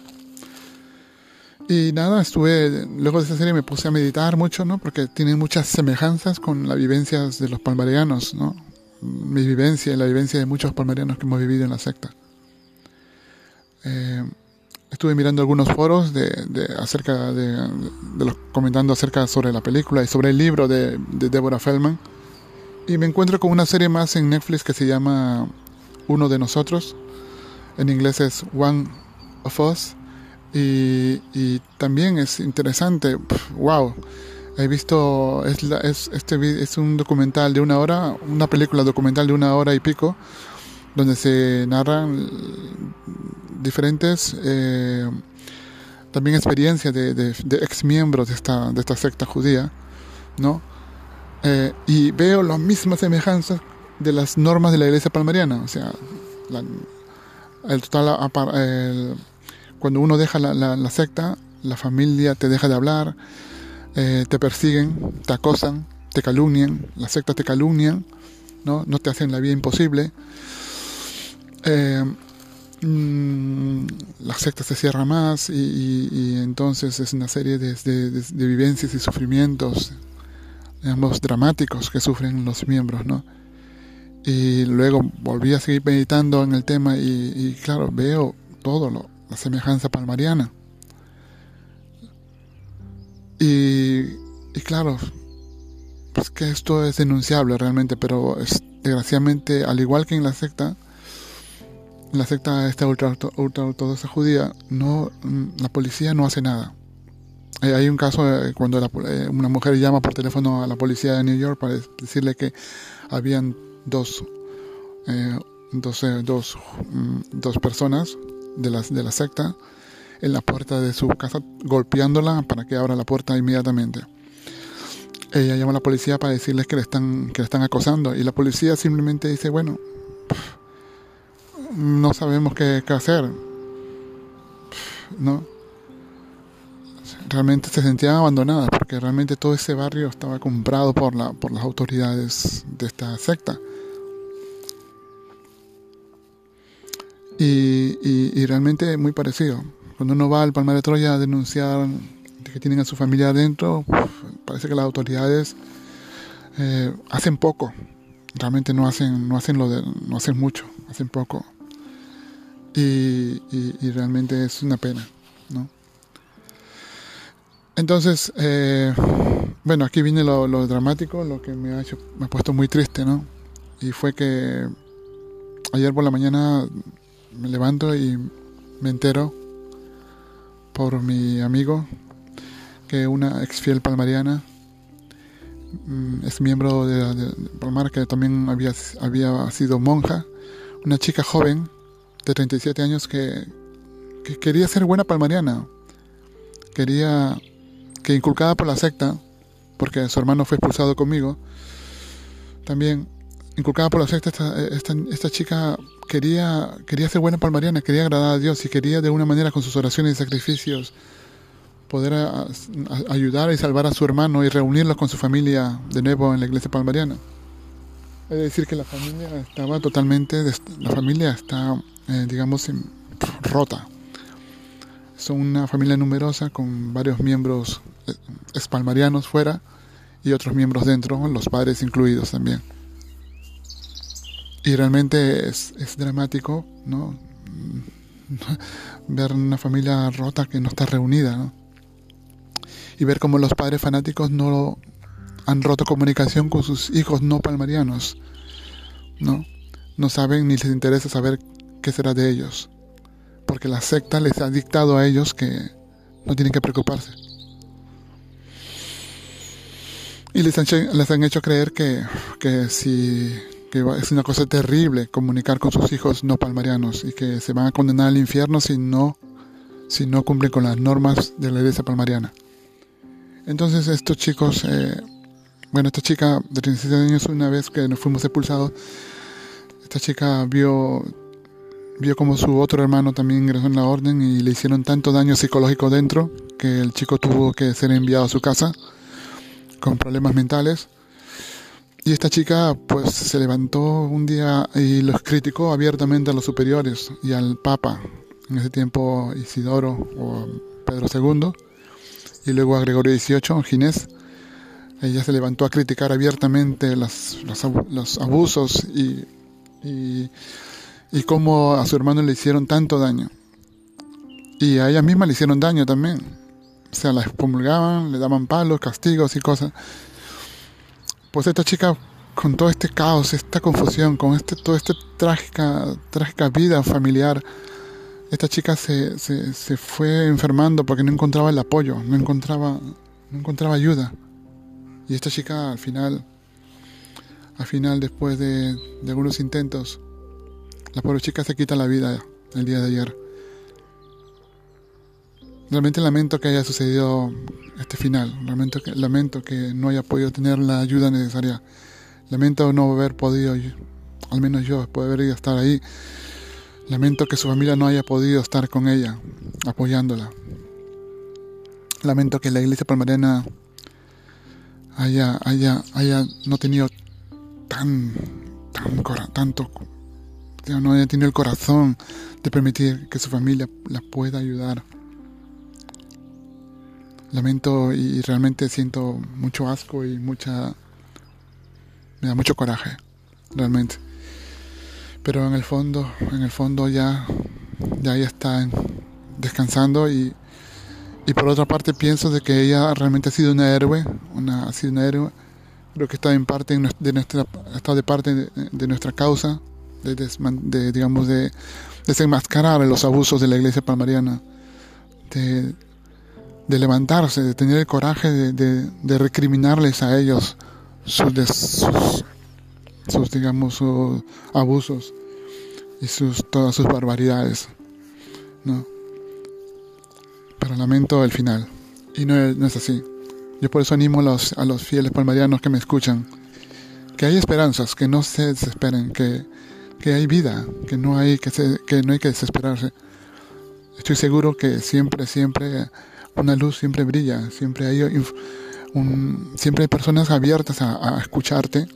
Y 1.68 1.92
nada, 1.92 2.20
estuve, 2.20 2.86
luego 2.86 3.18
de 3.18 3.24
esa 3.24 3.38
serie 3.38 3.54
me 3.54 3.62
puse 3.62 3.88
a 3.88 3.90
meditar 3.90 4.36
mucho, 4.36 4.66
¿no? 4.66 4.76
Porque 4.78 5.06
tiene 5.06 5.34
muchas 5.34 5.66
semejanzas 5.66 6.38
con 6.38 6.68
las 6.68 6.76
vivencias 6.76 7.38
de 7.38 7.48
los 7.48 7.58
palmarianos, 7.58 8.34
¿no? 8.34 8.54
Mi 9.00 9.46
vivencia 9.46 9.94
y 9.94 9.96
la 9.96 10.04
vivencia 10.04 10.38
de 10.38 10.46
muchos 10.46 10.74
palmarianos 10.74 11.16
que 11.16 11.24
hemos 11.24 11.40
vivido 11.40 11.64
en 11.64 11.70
la 11.70 11.78
secta. 11.78 12.14
Eh, 13.84 14.24
estuve 14.90 15.14
mirando 15.14 15.40
algunos 15.40 15.68
foros 15.70 16.12
de, 16.12 16.28
acerca 16.78 17.32
de, 17.32 17.68
los 18.18 18.34
comentando 18.52 18.92
acerca 18.92 19.26
sobre 19.26 19.50
la 19.50 19.62
película 19.62 20.02
y 20.02 20.06
sobre 20.06 20.30
el 20.30 20.38
libro 20.38 20.68
de, 20.68 20.98
de 21.12 21.30
Deborah 21.30 21.58
Feldman. 21.58 21.98
Y 22.86 22.98
me 22.98 23.06
encuentro 23.06 23.40
con 23.40 23.50
una 23.50 23.64
serie 23.64 23.88
más 23.88 24.16
en 24.16 24.28
Netflix 24.28 24.64
que 24.64 24.74
se 24.74 24.86
llama 24.86 25.48
Uno 26.08 26.28
de 26.28 26.38
nosotros. 26.38 26.96
En 27.76 27.88
inglés 27.88 28.20
es 28.20 28.44
One 28.56 28.88
of 29.42 29.60
Us. 29.60 29.96
Y, 30.52 31.60
también 31.78 32.18
es 32.18 32.38
interesante, 32.38 33.16
wow. 33.56 33.92
He 34.56 34.68
visto, 34.68 35.44
es, 35.44 35.64
es, 35.64 36.10
este 36.12 36.62
es 36.62 36.78
un 36.78 36.96
documental 36.96 37.52
de 37.52 37.60
una 37.60 37.78
hora, 37.78 38.16
una 38.28 38.46
película 38.46 38.84
documental 38.84 39.26
de 39.26 39.32
una 39.32 39.56
hora 39.56 39.74
y 39.74 39.80
pico, 39.80 40.14
donde 40.94 41.16
se 41.16 41.66
narran 41.66 42.28
diferentes 43.60 44.36
eh, 44.44 45.10
también 46.12 46.36
experiencias 46.36 46.94
de, 46.94 47.14
de, 47.14 47.56
ex 47.56 47.82
miembros 47.82 48.28
de 48.28 48.34
esta, 48.34 48.70
de 48.70 48.78
esta 48.78 48.94
secta 48.94 49.26
judía, 49.26 49.72
¿no? 50.38 50.62
Eh, 51.42 51.72
y 51.88 52.12
veo 52.12 52.44
las 52.44 52.60
mismas 52.60 53.00
semejanzas 53.00 53.60
de 53.98 54.12
las 54.12 54.36
normas 54.36 54.72
de 54.72 54.78
la 54.78 54.86
iglesia 54.86 55.10
palmariana, 55.10 55.62
o 55.62 55.68
sea, 55.68 55.92
el 57.68 57.80
total 57.82 58.30
el, 58.54 59.14
cuando 59.78 60.00
uno 60.00 60.16
deja 60.16 60.38
la, 60.38 60.90
secta, 60.90 61.36
la 61.62 61.76
familia 61.76 62.34
te 62.34 62.48
deja 62.48 62.68
de 62.68 62.74
hablar, 62.74 63.16
eh, 63.94 64.24
te 64.28 64.38
persiguen, 64.38 65.12
te 65.26 65.32
acosan, 65.32 65.86
te 66.12 66.22
calumnian, 66.22 66.86
las 66.96 67.12
sectas 67.12 67.36
te 67.36 67.44
calumnian, 67.44 68.04
no, 68.64 68.84
no 68.86 68.98
te 68.98 69.10
hacen 69.10 69.30
la 69.30 69.40
vida 69.40 69.52
imposible. 69.52 70.10
Eh, 71.64 72.04
mm, 72.82 73.86
la 74.20 74.34
secta 74.34 74.64
se 74.64 74.74
cierra 74.74 75.04
más 75.04 75.50
y, 75.50 76.38
entonces 76.42 77.00
es 77.00 77.12
una 77.12 77.28
serie 77.28 77.58
de, 77.58 77.74
vivencias 78.32 78.94
y 78.94 78.98
sufrimientos, 78.98 79.92
digamos, 80.82 81.20
dramáticos 81.20 81.90
que 81.90 82.00
sufren 82.00 82.44
los 82.44 82.66
miembros, 82.66 83.06
¿no? 83.06 83.24
Y 84.24 84.64
luego 84.64 85.02
volví 85.20 85.52
a 85.52 85.60
seguir 85.60 85.82
meditando 85.84 86.42
en 86.42 86.54
el 86.54 86.64
tema 86.64 86.96
y, 86.96 87.32
y 87.36 87.54
claro, 87.62 87.90
veo 87.92 88.34
todo 88.62 88.90
lo, 88.90 89.08
la 89.28 89.36
semejanza 89.36 89.88
palmariana. 89.90 90.50
Y, 93.38 94.00
y 94.54 94.60
claro, 94.64 94.96
pues 96.14 96.30
que 96.30 96.50
esto 96.50 96.84
es 96.86 96.96
denunciable 96.96 97.58
realmente, 97.58 97.96
pero 97.96 98.38
es, 98.40 98.62
desgraciadamente, 98.82 99.64
al 99.64 99.80
igual 99.80 100.06
que 100.06 100.14
en 100.14 100.22
la 100.22 100.32
secta, 100.32 100.76
la 102.12 102.24
secta 102.24 102.68
esta 102.68 102.86
ultra, 102.86 103.16
ultra 103.36 103.64
ortodoxa 103.64 104.08
judía, 104.08 104.52
no, 104.70 105.10
la 105.58 105.68
policía 105.68 106.14
no 106.14 106.24
hace 106.24 106.40
nada. 106.40 106.74
Hay 107.60 107.88
un 107.88 107.96
caso 107.96 108.22
cuando 108.54 108.78
eh, 109.06 109.28
una 109.28 109.48
mujer 109.48 109.78
llama 109.78 110.00
por 110.00 110.12
teléfono 110.12 110.62
a 110.62 110.66
la 110.66 110.76
policía 110.76 111.14
de 111.14 111.24
New 111.24 111.38
York 111.38 111.58
para 111.58 111.74
decirle 111.98 112.34
que 112.34 112.52
habían 113.08 113.56
dos, 113.84 114.24
eh, 115.06 115.38
dos, 115.72 116.02
eh, 116.04 116.22
dos, 116.22 116.56
mm, 116.90 117.20
dos, 117.32 117.58
personas 117.58 118.16
de 118.56 118.70
la, 118.70 118.82
de 118.82 119.02
la 119.02 119.10
secta 119.10 119.56
en 120.20 120.32
la 120.32 120.40
puerta 120.40 120.80
de 120.80 120.92
su 120.92 121.08
casa 121.08 121.40
golpeándola 121.64 122.42
para 122.42 122.64
que 122.66 122.76
abra 122.76 122.96
la 122.96 123.04
puerta 123.04 123.36
inmediatamente. 123.36 124.00
Ella 125.32 125.56
llama 125.56 125.70
a 125.70 125.74
la 125.74 125.80
policía 125.80 126.18
para 126.18 126.32
decirles 126.32 126.66
que 126.66 126.76
le 126.76 126.82
están, 126.82 127.30
que 127.30 127.42
le 127.42 127.44
están 127.44 127.62
acosando 127.62 128.14
y 128.14 128.22
la 128.22 128.32
policía 128.32 128.76
simplemente 128.76 129.28
dice, 129.28 129.50
bueno, 129.50 129.78
no 131.76 132.14
sabemos 132.14 132.54
qué, 132.54 132.82
qué 132.86 132.92
hacer. 132.92 133.28
¿No? 135.18 135.44
Realmente 137.28 137.68
se 137.68 137.82
sentían 137.82 138.14
abandonadas 138.16 138.68
porque 138.70 139.00
realmente 139.00 139.36
todo 139.36 139.54
ese 139.54 139.74
barrio 139.74 140.08
estaba 140.08 140.38
comprado 140.38 140.94
por, 140.94 141.14
la, 141.14 141.32
por 141.32 141.52
las 141.52 141.64
autoridades 141.64 142.64
de 142.78 142.86
esta 142.86 143.16
secta. 143.18 143.58
Y, 147.38 147.98
y, 148.02 148.46
realmente 148.46 148.96
muy 148.96 149.12
parecido. 149.12 149.62
Cuando 149.96 150.14
uno 150.14 150.28
va 150.28 150.42
al 150.42 150.52
Palmar 150.52 150.76
de 150.76 150.82
Troya 150.82 151.14
a 151.14 151.18
denunciar 151.18 151.88
que 152.54 152.60
tienen 152.60 152.78
a 152.78 152.84
su 152.84 152.94
familia 152.94 153.30
adentro, 153.30 153.84
parece 154.44 154.68
que 154.68 154.76
las 154.76 154.84
autoridades 154.84 155.56
eh, 156.58 156.94
hacen 157.10 157.36
poco. 157.36 157.72
Realmente 158.34 158.72
no 158.72 158.86
hacen, 158.86 159.28
no 159.28 159.36
hacen 159.36 159.58
lo 159.58 159.68
de, 159.68 159.82
no 160.06 160.16
hacen 160.16 160.38
mucho, 160.38 160.64
hacen 160.88 161.08
poco. 161.08 161.44
Y, 162.76 163.42
y, 163.50 163.90
realmente 163.90 164.44
es 164.44 164.62
una 164.62 164.76
pena, 164.76 165.06
¿no? 165.50 165.68
Entonces, 167.76 168.32
eh, 168.36 168.92
bueno, 169.64 169.84
aquí 169.84 170.02
viene 170.02 170.22
lo, 170.24 170.46
lo, 170.46 170.66
dramático, 170.66 171.24
lo 171.24 171.42
que 171.42 171.52
me 171.54 171.74
ha 171.74 171.80
hecho, 171.80 171.98
me 172.18 172.26
ha 172.26 172.28
puesto 172.28 172.52
muy 172.52 172.68
triste, 172.68 173.04
¿no? 173.04 173.24
Y 173.80 173.92
fue 173.92 174.12
que 174.12 174.68
ayer 175.72 175.92
por 175.92 176.04
la 176.04 176.10
mañana 176.10 176.68
me 177.38 177.48
levanto 177.48 177.94
y 177.94 178.18
me 178.80 178.90
entero 178.90 179.32
por 180.72 181.02
mi 181.02 181.40
amigo 181.40 181.86
que 182.88 183.06
una 183.06 183.42
ex 183.42 183.60
fiel 183.60 183.80
palmariana 183.80 184.42
mm, 185.86 186.26
es 186.26 186.40
miembro 186.40 186.86
de, 186.86 187.14
de, 187.14 187.32
Palmar 187.58 187.90
que 187.90 188.06
también 188.06 188.48
había, 188.48 188.72
había 189.00 189.50
sido 189.50 189.78
monja, 189.78 190.24
una 190.84 190.98
chica 190.98 191.22
joven 191.22 191.68
de 192.24 192.34
37 192.34 192.82
años 192.82 193.08
que, 193.08 193.46
quería 194.40 194.66
ser 194.68 194.84
buena 194.84 195.04
palmariana, 195.04 195.66
quería 196.74 197.38
que 198.02 198.14
inculcada 198.14 198.54
por 198.54 198.66
la 198.66 198.76
secta, 198.76 199.18
porque 199.76 200.08
su 200.08 200.18
hermano 200.18 200.44
fue 200.44 200.56
expulsado 200.56 200.96
conmigo, 200.96 201.36
también 202.64 203.06
inculcada 203.56 203.90
por 203.90 204.00
la 204.00 204.06
secta, 204.06 204.30
esta, 204.70 205.30
chica 205.30 205.76
quería, 206.08 206.76
quería 206.86 207.08
ser 207.08 207.20
buena 207.20 207.38
palmariana, 207.38 207.80
quería 207.80 208.02
agradar 208.02 208.34
a 208.34 208.38
Dios 208.38 208.64
y 208.64 208.68
quería 208.68 209.00
de 209.00 209.10
una 209.10 209.24
manera 209.24 209.50
con 209.50 209.62
sus 209.62 209.76
oraciones 209.76 210.14
y 210.14 210.16
sacrificios 210.16 210.92
poder 211.88 212.12
ayudar 213.08 213.52
y 213.52 213.56
salvar 213.56 213.86
a 213.86 213.92
su 213.92 214.04
hermano 214.04 214.44
y 214.44 214.48
reunirlo 214.48 214.96
con 214.96 215.08
su 215.08 215.16
familia 215.16 215.78
de 215.90 216.02
nuevo 216.02 216.34
en 216.34 216.40
la 216.40 216.46
iglesia 216.46 216.70
palmariana. 216.70 217.16
Es 218.30 218.38
decir, 218.38 218.66
que 218.66 218.74
la 218.74 218.84
familia 218.84 219.28
estaba 219.38 219.78
totalmente, 219.80 220.42
la 220.80 220.90
familia 220.90 221.30
está 221.30 221.78
eh, 222.08 222.26
digamos, 222.28 222.70
rota. 223.42 223.86
Son 225.16 225.40
una 225.40 225.66
familia 225.66 225.96
numerosa 225.96 226.50
con 226.50 226.92
varios 226.92 227.18
miembros 227.18 227.80
eh, 228.06 228.12
espalmarianos 228.52 229.26
fuera 229.26 229.62
y 230.22 230.32
otros 230.32 230.54
miembros 230.54 230.84
dentro, 230.84 231.26
los 231.28 231.48
padres 231.48 231.82
incluidos 231.82 232.32
también. 232.32 232.60
Y 234.64 234.76
realmente 234.76 235.48
es, 235.48 235.74
es 235.78 235.96
dramático, 235.96 236.64
¿no? 236.86 237.18
ver 239.08 239.32
una 239.32 239.58
familia 239.58 240.10
rota 240.10 240.46
que 240.46 240.60
no 240.60 240.68
está 240.68 240.86
reunida, 240.86 241.36
¿no? 241.36 241.52
Y 242.98 243.04
ver 243.04 243.18
cómo 243.18 243.38
los 243.38 243.54
padres 243.54 243.80
fanáticos 243.80 244.30
no 244.30 244.78
han 245.46 245.62
roto 245.62 245.84
comunicación 245.84 246.48
con 246.48 246.62
sus 246.62 246.90
hijos 246.90 247.22
no 247.22 247.40
palmarianos, 247.40 248.18
¿no? 249.20 249.44
No 249.96 250.08
saben 250.08 250.48
ni 250.48 250.56
les 250.56 250.64
interesa 250.64 251.08
saber 251.08 251.38
qué 251.82 251.92
será 251.92 252.14
de 252.14 252.30
ellos, 252.30 252.70
porque 253.46 253.68
la 253.68 253.80
secta 253.80 254.20
les 254.20 254.38
ha 254.38 254.50
dictado 254.50 254.96
a 254.96 255.06
ellos 255.06 255.34
que 255.34 255.50
no 256.24 256.34
tienen 256.34 256.52
que 256.52 256.60
preocuparse. 256.60 257.12
Y 260.32 260.42
les 260.42 260.58
han, 260.58 260.66
les 260.96 261.10
han 261.10 261.22
hecho 261.22 261.40
creer 261.40 261.72
que, 261.72 262.02
que, 262.40 262.68
si, 262.68 263.38
que 263.74 263.84
es 263.98 264.12
una 264.12 264.22
cosa 264.22 264.46
terrible 264.46 265.08
comunicar 265.08 265.58
con 265.58 265.72
sus 265.72 265.90
hijos 265.90 266.22
no 266.22 266.36
palmarianos 266.36 267.02
y 267.02 267.12
que 267.12 267.40
se 267.40 267.52
van 267.52 267.66
a 267.66 267.72
condenar 267.72 268.06
al 268.06 268.16
infierno 268.16 268.60
si 268.60 268.78
no, 268.78 269.18
si 269.88 270.06
no 270.06 270.22
cumplen 270.22 270.52
con 270.52 270.62
las 270.62 270.76
normas 270.76 271.32
de 271.38 271.50
la 271.50 271.58
iglesia 271.58 271.82
palmariana. 271.82 272.32
Entonces 273.48 273.88
estos 273.88 274.16
chicos, 274.16 274.62
eh, 274.64 274.96
bueno, 275.72 275.88
esta 275.88 276.00
chica 276.00 276.40
de 276.48 276.60
37 276.60 276.94
años, 276.94 277.26
una 277.26 277.50
vez 277.50 277.68
que 277.68 277.88
nos 277.88 277.98
fuimos 277.98 278.24
expulsados, 278.24 278.70
esta 279.82 279.98
chica 279.98 280.44
vio 280.44 281.02
vio 281.98 282.14
como 282.14 282.36
su 282.36 282.56
otro 282.60 282.80
hermano 282.80 283.12
también 283.12 283.42
ingresó 283.42 283.66
en 283.66 283.74
la 283.74 283.86
orden 283.86 284.22
y 284.22 284.38
le 284.38 284.52
hicieron 284.52 284.84
tanto 284.84 285.10
daño 285.10 285.34
psicológico 285.34 285.90
dentro 285.90 286.30
que 286.60 286.80
el 286.80 286.92
chico 286.92 287.18
tuvo 287.18 287.52
que 287.52 287.74
ser 287.74 287.90
enviado 287.90 288.26
a 288.26 288.28
su 288.28 288.40
casa 288.40 288.70
con 289.80 289.98
problemas 289.98 290.32
mentales. 290.32 290.86
Y 292.04 292.12
esta 292.12 292.28
chica 292.28 292.76
pues 292.86 293.10
se 293.12 293.38
levantó 293.38 293.80
un 294.02 294.26
día 294.26 294.68
y 294.74 295.00
los 295.02 295.22
criticó 295.22 295.72
abiertamente 295.72 296.30
a 296.30 296.34
los 296.34 296.44
superiores 296.44 297.10
y 297.22 297.32
al 297.32 297.56
Papa, 297.56 298.00
en 298.50 298.58
ese 298.58 298.70
tiempo 298.70 299.32
Isidoro 299.34 299.92
o 300.18 300.46
Pedro 300.84 301.06
II, 301.12 301.52
y 302.46 302.52
luego 302.52 302.76
a 302.76 302.80
Gregorio 302.80 303.18
XVIII, 303.18 303.62
Ginés. 303.64 304.08
Ella 305.00 305.24
se 305.24 305.32
levantó 305.32 305.64
a 305.64 305.70
criticar 305.70 306.12
abiertamente 306.12 306.94
los, 306.94 307.38
los, 307.90 308.18
abusos 308.18 308.84
y, 308.94 309.24
y 309.82 310.30
y 311.14 311.22
cómo 311.22 311.74
a 311.74 311.86
su 311.86 311.94
hermano 311.94 312.22
le 312.22 312.32
hicieron 312.32 312.66
tanto 312.66 312.98
daño. 312.98 313.30
Y 314.58 314.78
a 314.78 314.90
ella 314.90 315.00
misma 315.00 315.26
le 315.26 315.32
hicieron 315.32 315.60
daño 315.60 315.86
también. 315.86 316.18
O 316.90 316.94
sea, 316.94 317.12
la 317.12 317.22
expulgaban, 317.22 318.10
le 318.10 318.18
daban 318.18 318.48
palos, 318.48 318.80
castigos 318.80 319.36
y 319.36 319.40
cosas. 319.40 319.72
Pues 321.34 321.48
esta 321.48 321.64
chica, 321.64 321.98
con 322.36 322.56
todo 322.56 322.70
este 322.70 322.88
caos, 322.88 323.34
esta 323.34 323.58
confusión, 323.58 324.16
con 324.16 324.36
este, 324.36 324.54
toda 324.54 324.76
esta 324.76 324.94
trágica, 325.16 325.96
trágica 326.10 326.48
vida 326.48 326.80
familiar, 326.84 327.42
esta 328.30 328.46
chica 328.46 328.76
se, 328.76 329.18
se, 329.18 329.76
fue 329.76 330.28
enfermando 330.28 330.86
porque 330.86 331.02
no 331.02 331.10
encontraba 331.10 331.50
el 331.50 331.58
apoyo, 331.58 331.96
no 332.04 332.14
encontraba, 332.14 332.78
no 333.32 333.38
encontraba 333.40 333.74
ayuda. 333.74 334.12
Y 335.08 335.16
esta 335.16 335.28
chica 335.28 335.72
al 335.72 335.78
final, 335.78 336.24
al 337.58 337.66
final 337.66 337.98
después 337.98 338.38
de, 338.38 338.76
de 339.02 339.10
algunos 339.10 339.40
intentos, 339.40 339.98
la 340.92 341.02
pobre 341.02 341.20
chica 341.20 341.42
se 341.42 341.56
quita 341.56 341.74
la 341.74 341.88
vida 341.88 342.24
el 342.54 342.64
día 342.64 342.78
de 342.78 342.86
ayer. 342.86 343.23
Realmente 345.74 346.00
lamento 346.00 346.40
que 346.40 346.46
haya 346.46 346.62
sucedido 346.62 347.32
este 347.80 347.96
final. 347.96 348.46
Lamento 348.46 348.80
que, 348.80 348.94
lamento 348.94 349.42
que 349.42 349.74
no 349.74 349.88
haya 349.88 350.04
podido 350.04 350.30
tener 350.30 350.56
la 350.56 350.78
ayuda 350.78 351.10
necesaria. 351.10 351.64
Lamento 352.30 352.72
no 352.72 352.92
haber 352.92 353.16
podido, 353.16 353.56
al 354.30 354.40
menos 354.40 354.64
yo, 354.64 354.86
poder 354.86 355.20
estar 355.22 355.58
ahí. 355.58 355.80
Lamento 356.88 357.26
que 357.26 357.36
su 357.36 357.48
familia 357.48 357.74
no 357.74 357.88
haya 357.88 358.04
podido 358.04 358.40
estar 358.40 358.68
con 358.68 358.86
ella, 358.86 359.18
apoyándola. 359.66 360.30
Lamento 362.04 362.40
que 362.40 362.52
la 362.52 362.60
iglesia 362.60 362.86
palmarena 362.86 363.44
haya, 364.96 365.40
haya, 365.44 365.82
haya 365.94 366.24
no 366.46 366.56
tenido 366.56 366.86
tan, 367.66 368.12
tan 368.72 369.02
tanto 369.32 369.68
no 370.80 370.92
haya 370.92 371.08
tenido 371.08 371.26
el 371.26 371.34
corazón 371.34 371.98
de 372.44 372.50
permitir 372.52 373.08
que 373.08 373.18
su 373.18 373.28
familia 373.28 373.68
la 373.88 374.00
pueda 374.12 374.38
ayudar. 374.38 374.84
Lamento 377.34 377.92
y 377.92 378.20
realmente 378.22 378.68
siento 378.68 379.20
mucho 379.36 379.68
asco 379.68 380.04
y 380.04 380.18
mucha... 380.18 380.74
me 382.20 382.28
da 382.28 382.34
mucho 382.34 382.54
coraje, 382.54 382.96
realmente. 383.54 383.96
Pero 385.22 385.46
en 385.46 385.54
el 385.54 385.64
fondo, 385.64 386.10
en 386.20 386.42
el 386.42 386.50
fondo 386.50 386.88
ya, 386.88 387.26
ya 388.00 388.16
ella 388.16 388.26
está 388.26 388.68
descansando 389.38 390.10
y, 390.10 390.32
y 391.26 391.34
por 391.34 391.48
otra 391.48 391.66
parte 391.66 391.92
pienso 391.92 392.30
de 392.30 392.40
que 392.40 392.62
ella 392.62 392.94
realmente 392.94 393.30
ha 393.30 393.32
sido 393.32 393.52
una 393.52 393.74
héroe, 393.74 394.04
una, 394.34 394.64
ha 394.68 394.72
sido 394.72 394.92
una 394.92 395.04
héroe 395.06 395.32
creo 395.94 396.08
que 396.08 396.16
está 396.16 396.34
en 396.34 396.44
parte 396.44 396.78
de 396.98 397.12
nuestra, 397.12 397.46
está 397.74 397.94
de 397.94 398.02
parte 398.02 398.34
de, 398.34 398.86
nuestra 398.86 399.12
causa, 399.12 399.60
de, 400.02 400.92
digamos, 400.92 401.28
de 401.28 401.52
desenmascarar 402.06 402.80
los 402.82 403.04
abusos 403.04 403.40
de 403.40 403.48
la 403.48 403.56
iglesia 403.56 403.80
palmariana, 403.80 404.42
de, 405.30 405.74
levantarse, 406.68 407.42
de 407.42 407.54
tener 407.54 407.78
el 407.78 407.86
coraje 407.86 408.30
de, 408.30 409.18
recriminarles 409.18 410.02
a 410.02 410.18
ellos 410.18 410.56
sus, 411.04 411.32
sus, 413.08 413.30
digamos, 413.30 413.74
sus 413.74 414.22
abusos 414.52 415.12
y 416.00 416.06
sus, 416.06 416.44
todas 416.50 416.74
sus 416.74 416.86
barbaridades. 416.86 417.68
¿no? 418.64 418.86
Pero 420.58 420.76
lamento 420.76 421.24
el 421.24 421.30
final. 421.30 421.68
Y 422.14 422.24
no 422.24 422.36
es, 422.36 422.56
no 422.56 422.66
es 422.66 422.76
así. 422.76 423.02
Yo 423.60 423.70
por 423.70 423.82
eso 423.82 423.94
animo 423.94 424.20
a 424.20 424.22
los, 424.22 424.52
a 424.54 424.64
los 424.64 424.82
fieles 424.82 425.12
palmarianos 425.12 425.60
que 425.60 425.68
me 425.68 425.78
escuchan, 425.78 426.26
que 427.16 427.26
hay 427.26 427.36
esperanzas, 427.36 427.94
que 427.94 428.08
no 428.08 428.22
se 428.22 428.46
desesperen, 428.46 429.12
que, 429.12 429.44
que 430.00 430.14
hay 430.14 430.26
vida, 430.26 430.66
que 430.86 430.96
no 430.96 431.18
hay 431.18 431.38
que, 431.38 431.50
que 431.86 432.02
no 432.02 432.12
hay 432.12 432.18
que 432.18 432.28
desesperarse. 432.28 432.92
Estoy 433.96 434.16
seguro 434.16 434.56
que 434.56 434.80
siempre, 434.80 435.26
siempre 435.26 435.88
una 436.36 436.56
luz 436.56 436.78
siempre 436.78 437.04
brilla, 437.04 437.50
siempre 437.50 437.86
hay 437.86 438.02
un, 438.94 439.52
siempre 439.56 439.84
hay 439.84 439.88
personas 439.88 440.30
abiertas 440.30 440.82
a, 440.82 441.18
escucharte 441.20 441.86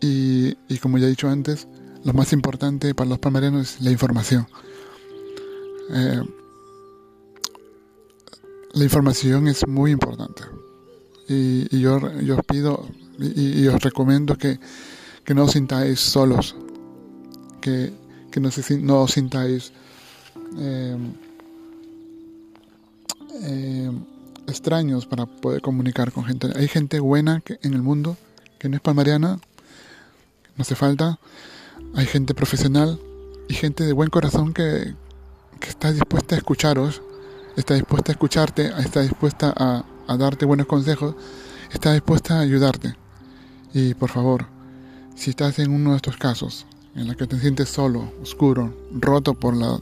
y, 0.00 0.56
y, 0.68 0.78
como 0.78 0.98
ya 0.98 1.06
he 1.06 1.10
dicho 1.10 1.28
antes, 1.28 1.66
lo 2.04 2.12
más 2.12 2.32
importante 2.32 2.94
para 2.94 3.10
los 3.10 3.18
palmarianos 3.18 3.74
es 3.74 3.80
la 3.80 3.90
información. 3.90 4.46
Eh, 5.90 6.22
la 8.72 8.84
información 8.84 9.48
es 9.48 9.66
muy 9.66 9.90
importante. 9.90 10.42
Y, 11.28 11.80
yo, 11.80 12.00
yo, 12.20 12.36
os 12.36 12.44
pido 12.44 12.86
y, 13.18 13.66
os 13.66 13.82
recomiendo 13.82 14.36
que, 14.36 14.58
no 15.34 15.44
os 15.44 15.52
sintáis 15.52 16.00
solos, 16.00 16.56
que, 17.60 17.92
no, 18.40 18.50
no 18.80 19.02
os 19.02 19.12
sintáis 19.12 19.72
em, 20.56 21.12
em, 23.42 24.04
extraños 24.46 25.06
para 25.06 25.26
poder 25.26 25.60
comunicar 25.60 26.12
con 26.12 26.24
gente. 26.24 26.48
Hay 26.56 26.68
gente 26.68 27.00
buena 27.00 27.42
en 27.62 27.74
el 27.74 27.82
mundo 27.82 28.16
que 28.58 28.68
no 28.68 28.76
es 28.76 28.82
palmariana, 28.82 29.38
no 30.56 30.62
hace 30.62 30.74
falta. 30.74 31.18
Hay 31.94 32.06
gente 32.06 32.34
profesional 32.34 32.98
y 33.48 33.54
gente 33.54 33.84
de 33.84 33.92
buen 33.92 34.10
corazón 34.10 34.52
que, 34.52 34.94
que 35.60 35.68
está 35.68 35.92
dispuesta 35.92 36.34
a 36.34 36.38
escucharos 36.38 37.02
está 37.58 37.74
dispuesta 37.74 38.12
a 38.12 38.14
escucharte, 38.14 38.72
está 38.78 39.00
dispuesta 39.00 39.52
a, 39.56 40.16
darte 40.16 40.46
buenos 40.46 40.66
consejos, 40.66 41.16
está 41.72 41.92
dispuesta 41.92 42.38
a 42.38 42.40
ayudarte. 42.40 42.94
Y 43.74 43.94
por 43.94 44.10
favor, 44.10 44.46
si 45.16 45.30
estás 45.30 45.58
en 45.58 45.72
uno 45.72 45.90
de 45.90 45.96
estos 45.96 46.16
casos, 46.16 46.66
en 46.94 47.08
la 47.08 47.16
que 47.16 47.26
te 47.26 47.38
sientes 47.38 47.68
solo, 47.68 48.12
oscuro, 48.22 48.72
roto 48.92 49.34
por 49.34 49.56
la, 49.56 49.80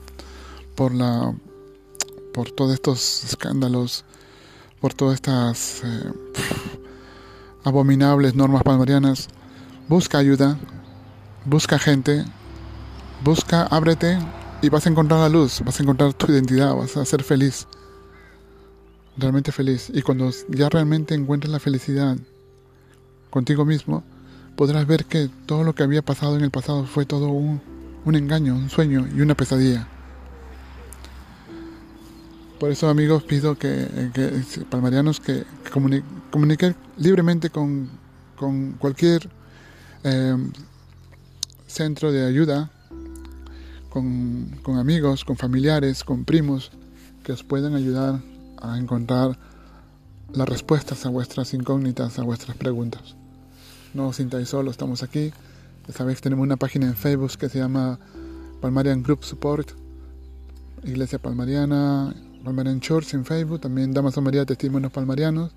por 0.74 0.94
la, 0.94 1.34
por 2.37 2.51
todos 2.51 2.75
estos 2.75 3.25
escándalos, 3.25 4.05
por 4.79 4.92
todas 4.92 5.14
estas 5.14 5.81
eh, 5.85 6.12
abominables 7.64 8.35
normas 8.35 8.62
palmarianas, 8.62 9.29
busca 9.88 10.18
ayuda, 10.18 10.59
busca 11.46 11.79
gente, 11.79 12.27
busca, 13.25 13.62
ábrete 13.62 14.18
y 14.61 14.68
vas 14.68 14.85
a 14.85 14.90
encontrar 14.90 15.20
la 15.20 15.31
luz, 15.31 15.62
vas 15.64 15.81
a 15.81 15.83
encontrar 15.83 16.12
tu 16.12 16.31
identidad, 16.31 16.77
vas 16.77 16.99
a 16.99 17.07
ser 17.07 17.22
feliz, 17.22 17.66
realmente 19.16 19.51
feliz. 19.51 19.90
Y 19.94 20.03
cuando 20.03 20.31
ya 20.51 20.68
realmente 20.68 21.14
encuentres 21.14 21.51
la 21.51 21.59
felicidad 21.59 22.18
contigo 23.31 23.64
mismo, 23.64 24.05
podrás 24.57 24.87
ver 24.87 25.07
que 25.07 25.31
todo 25.46 25.64
lo 25.64 25.75
que 25.75 25.85
había 25.85 26.03
pasado 26.03 26.37
en 26.37 26.44
el 26.44 26.51
pasado 26.51 26.85
fue 26.85 27.07
todo 27.07 27.29
un, 27.29 27.62
engaño, 28.14 28.57
un 28.57 28.68
sueño 28.68 29.09
y 29.16 29.22
una 29.22 29.35
pesadilla. 29.35 29.88
Por 32.58 32.70
eso 32.70 32.88
amigos 32.88 33.22
pido 33.24 33.56
que, 33.58 34.10
que 34.14 34.64
palmarianos 34.70 35.20
que, 35.20 35.44
comuniquen 36.30 36.74
libremente 36.96 37.50
con, 37.50 37.90
cualquier 38.78 39.28
eh, 40.04 40.36
centro 41.66 42.12
de 42.12 42.26
ayuda 42.26 42.70
con, 43.90 44.78
amigos, 44.78 45.24
con 45.24 45.36
familiares, 45.36 46.04
con 46.04 46.24
primos 46.24 46.70
que 47.24 47.32
os 47.32 47.42
puedan 47.42 47.74
ayudar 47.74 48.20
a 48.60 48.78
encontrar 48.78 49.38
las 50.32 50.48
respuestas 50.48 51.06
a 51.06 51.08
vuestras 51.08 51.54
incógnitas, 51.54 52.18
a 52.18 52.22
vuestras 52.22 52.56
preguntas. 52.56 53.16
No 53.94 54.08
os 54.08 54.16
sintáis 54.16 54.50
solos, 54.50 54.72
estamos 54.72 55.02
aquí. 55.02 55.32
Ya 55.86 55.94
sabéis, 55.94 56.20
tenemos 56.20 56.42
una 56.42 56.56
página 56.56 56.86
en 56.86 56.96
Facebook 56.96 57.38
que 57.38 57.48
se 57.48 57.58
llama 57.58 57.98
Palmarian 58.60 59.02
Group 59.02 59.24
Support, 59.24 59.70
Iglesia 60.84 61.18
Palmariana, 61.18 62.14
Palmarian 62.46 62.78
Church 62.78 63.12
en 63.12 63.24
Facebook, 63.24 63.61
también 63.61 63.92
Damaso 63.92 64.22
María 64.22 64.46
Testimonios 64.46 64.92
Palmarianos. 64.92 65.50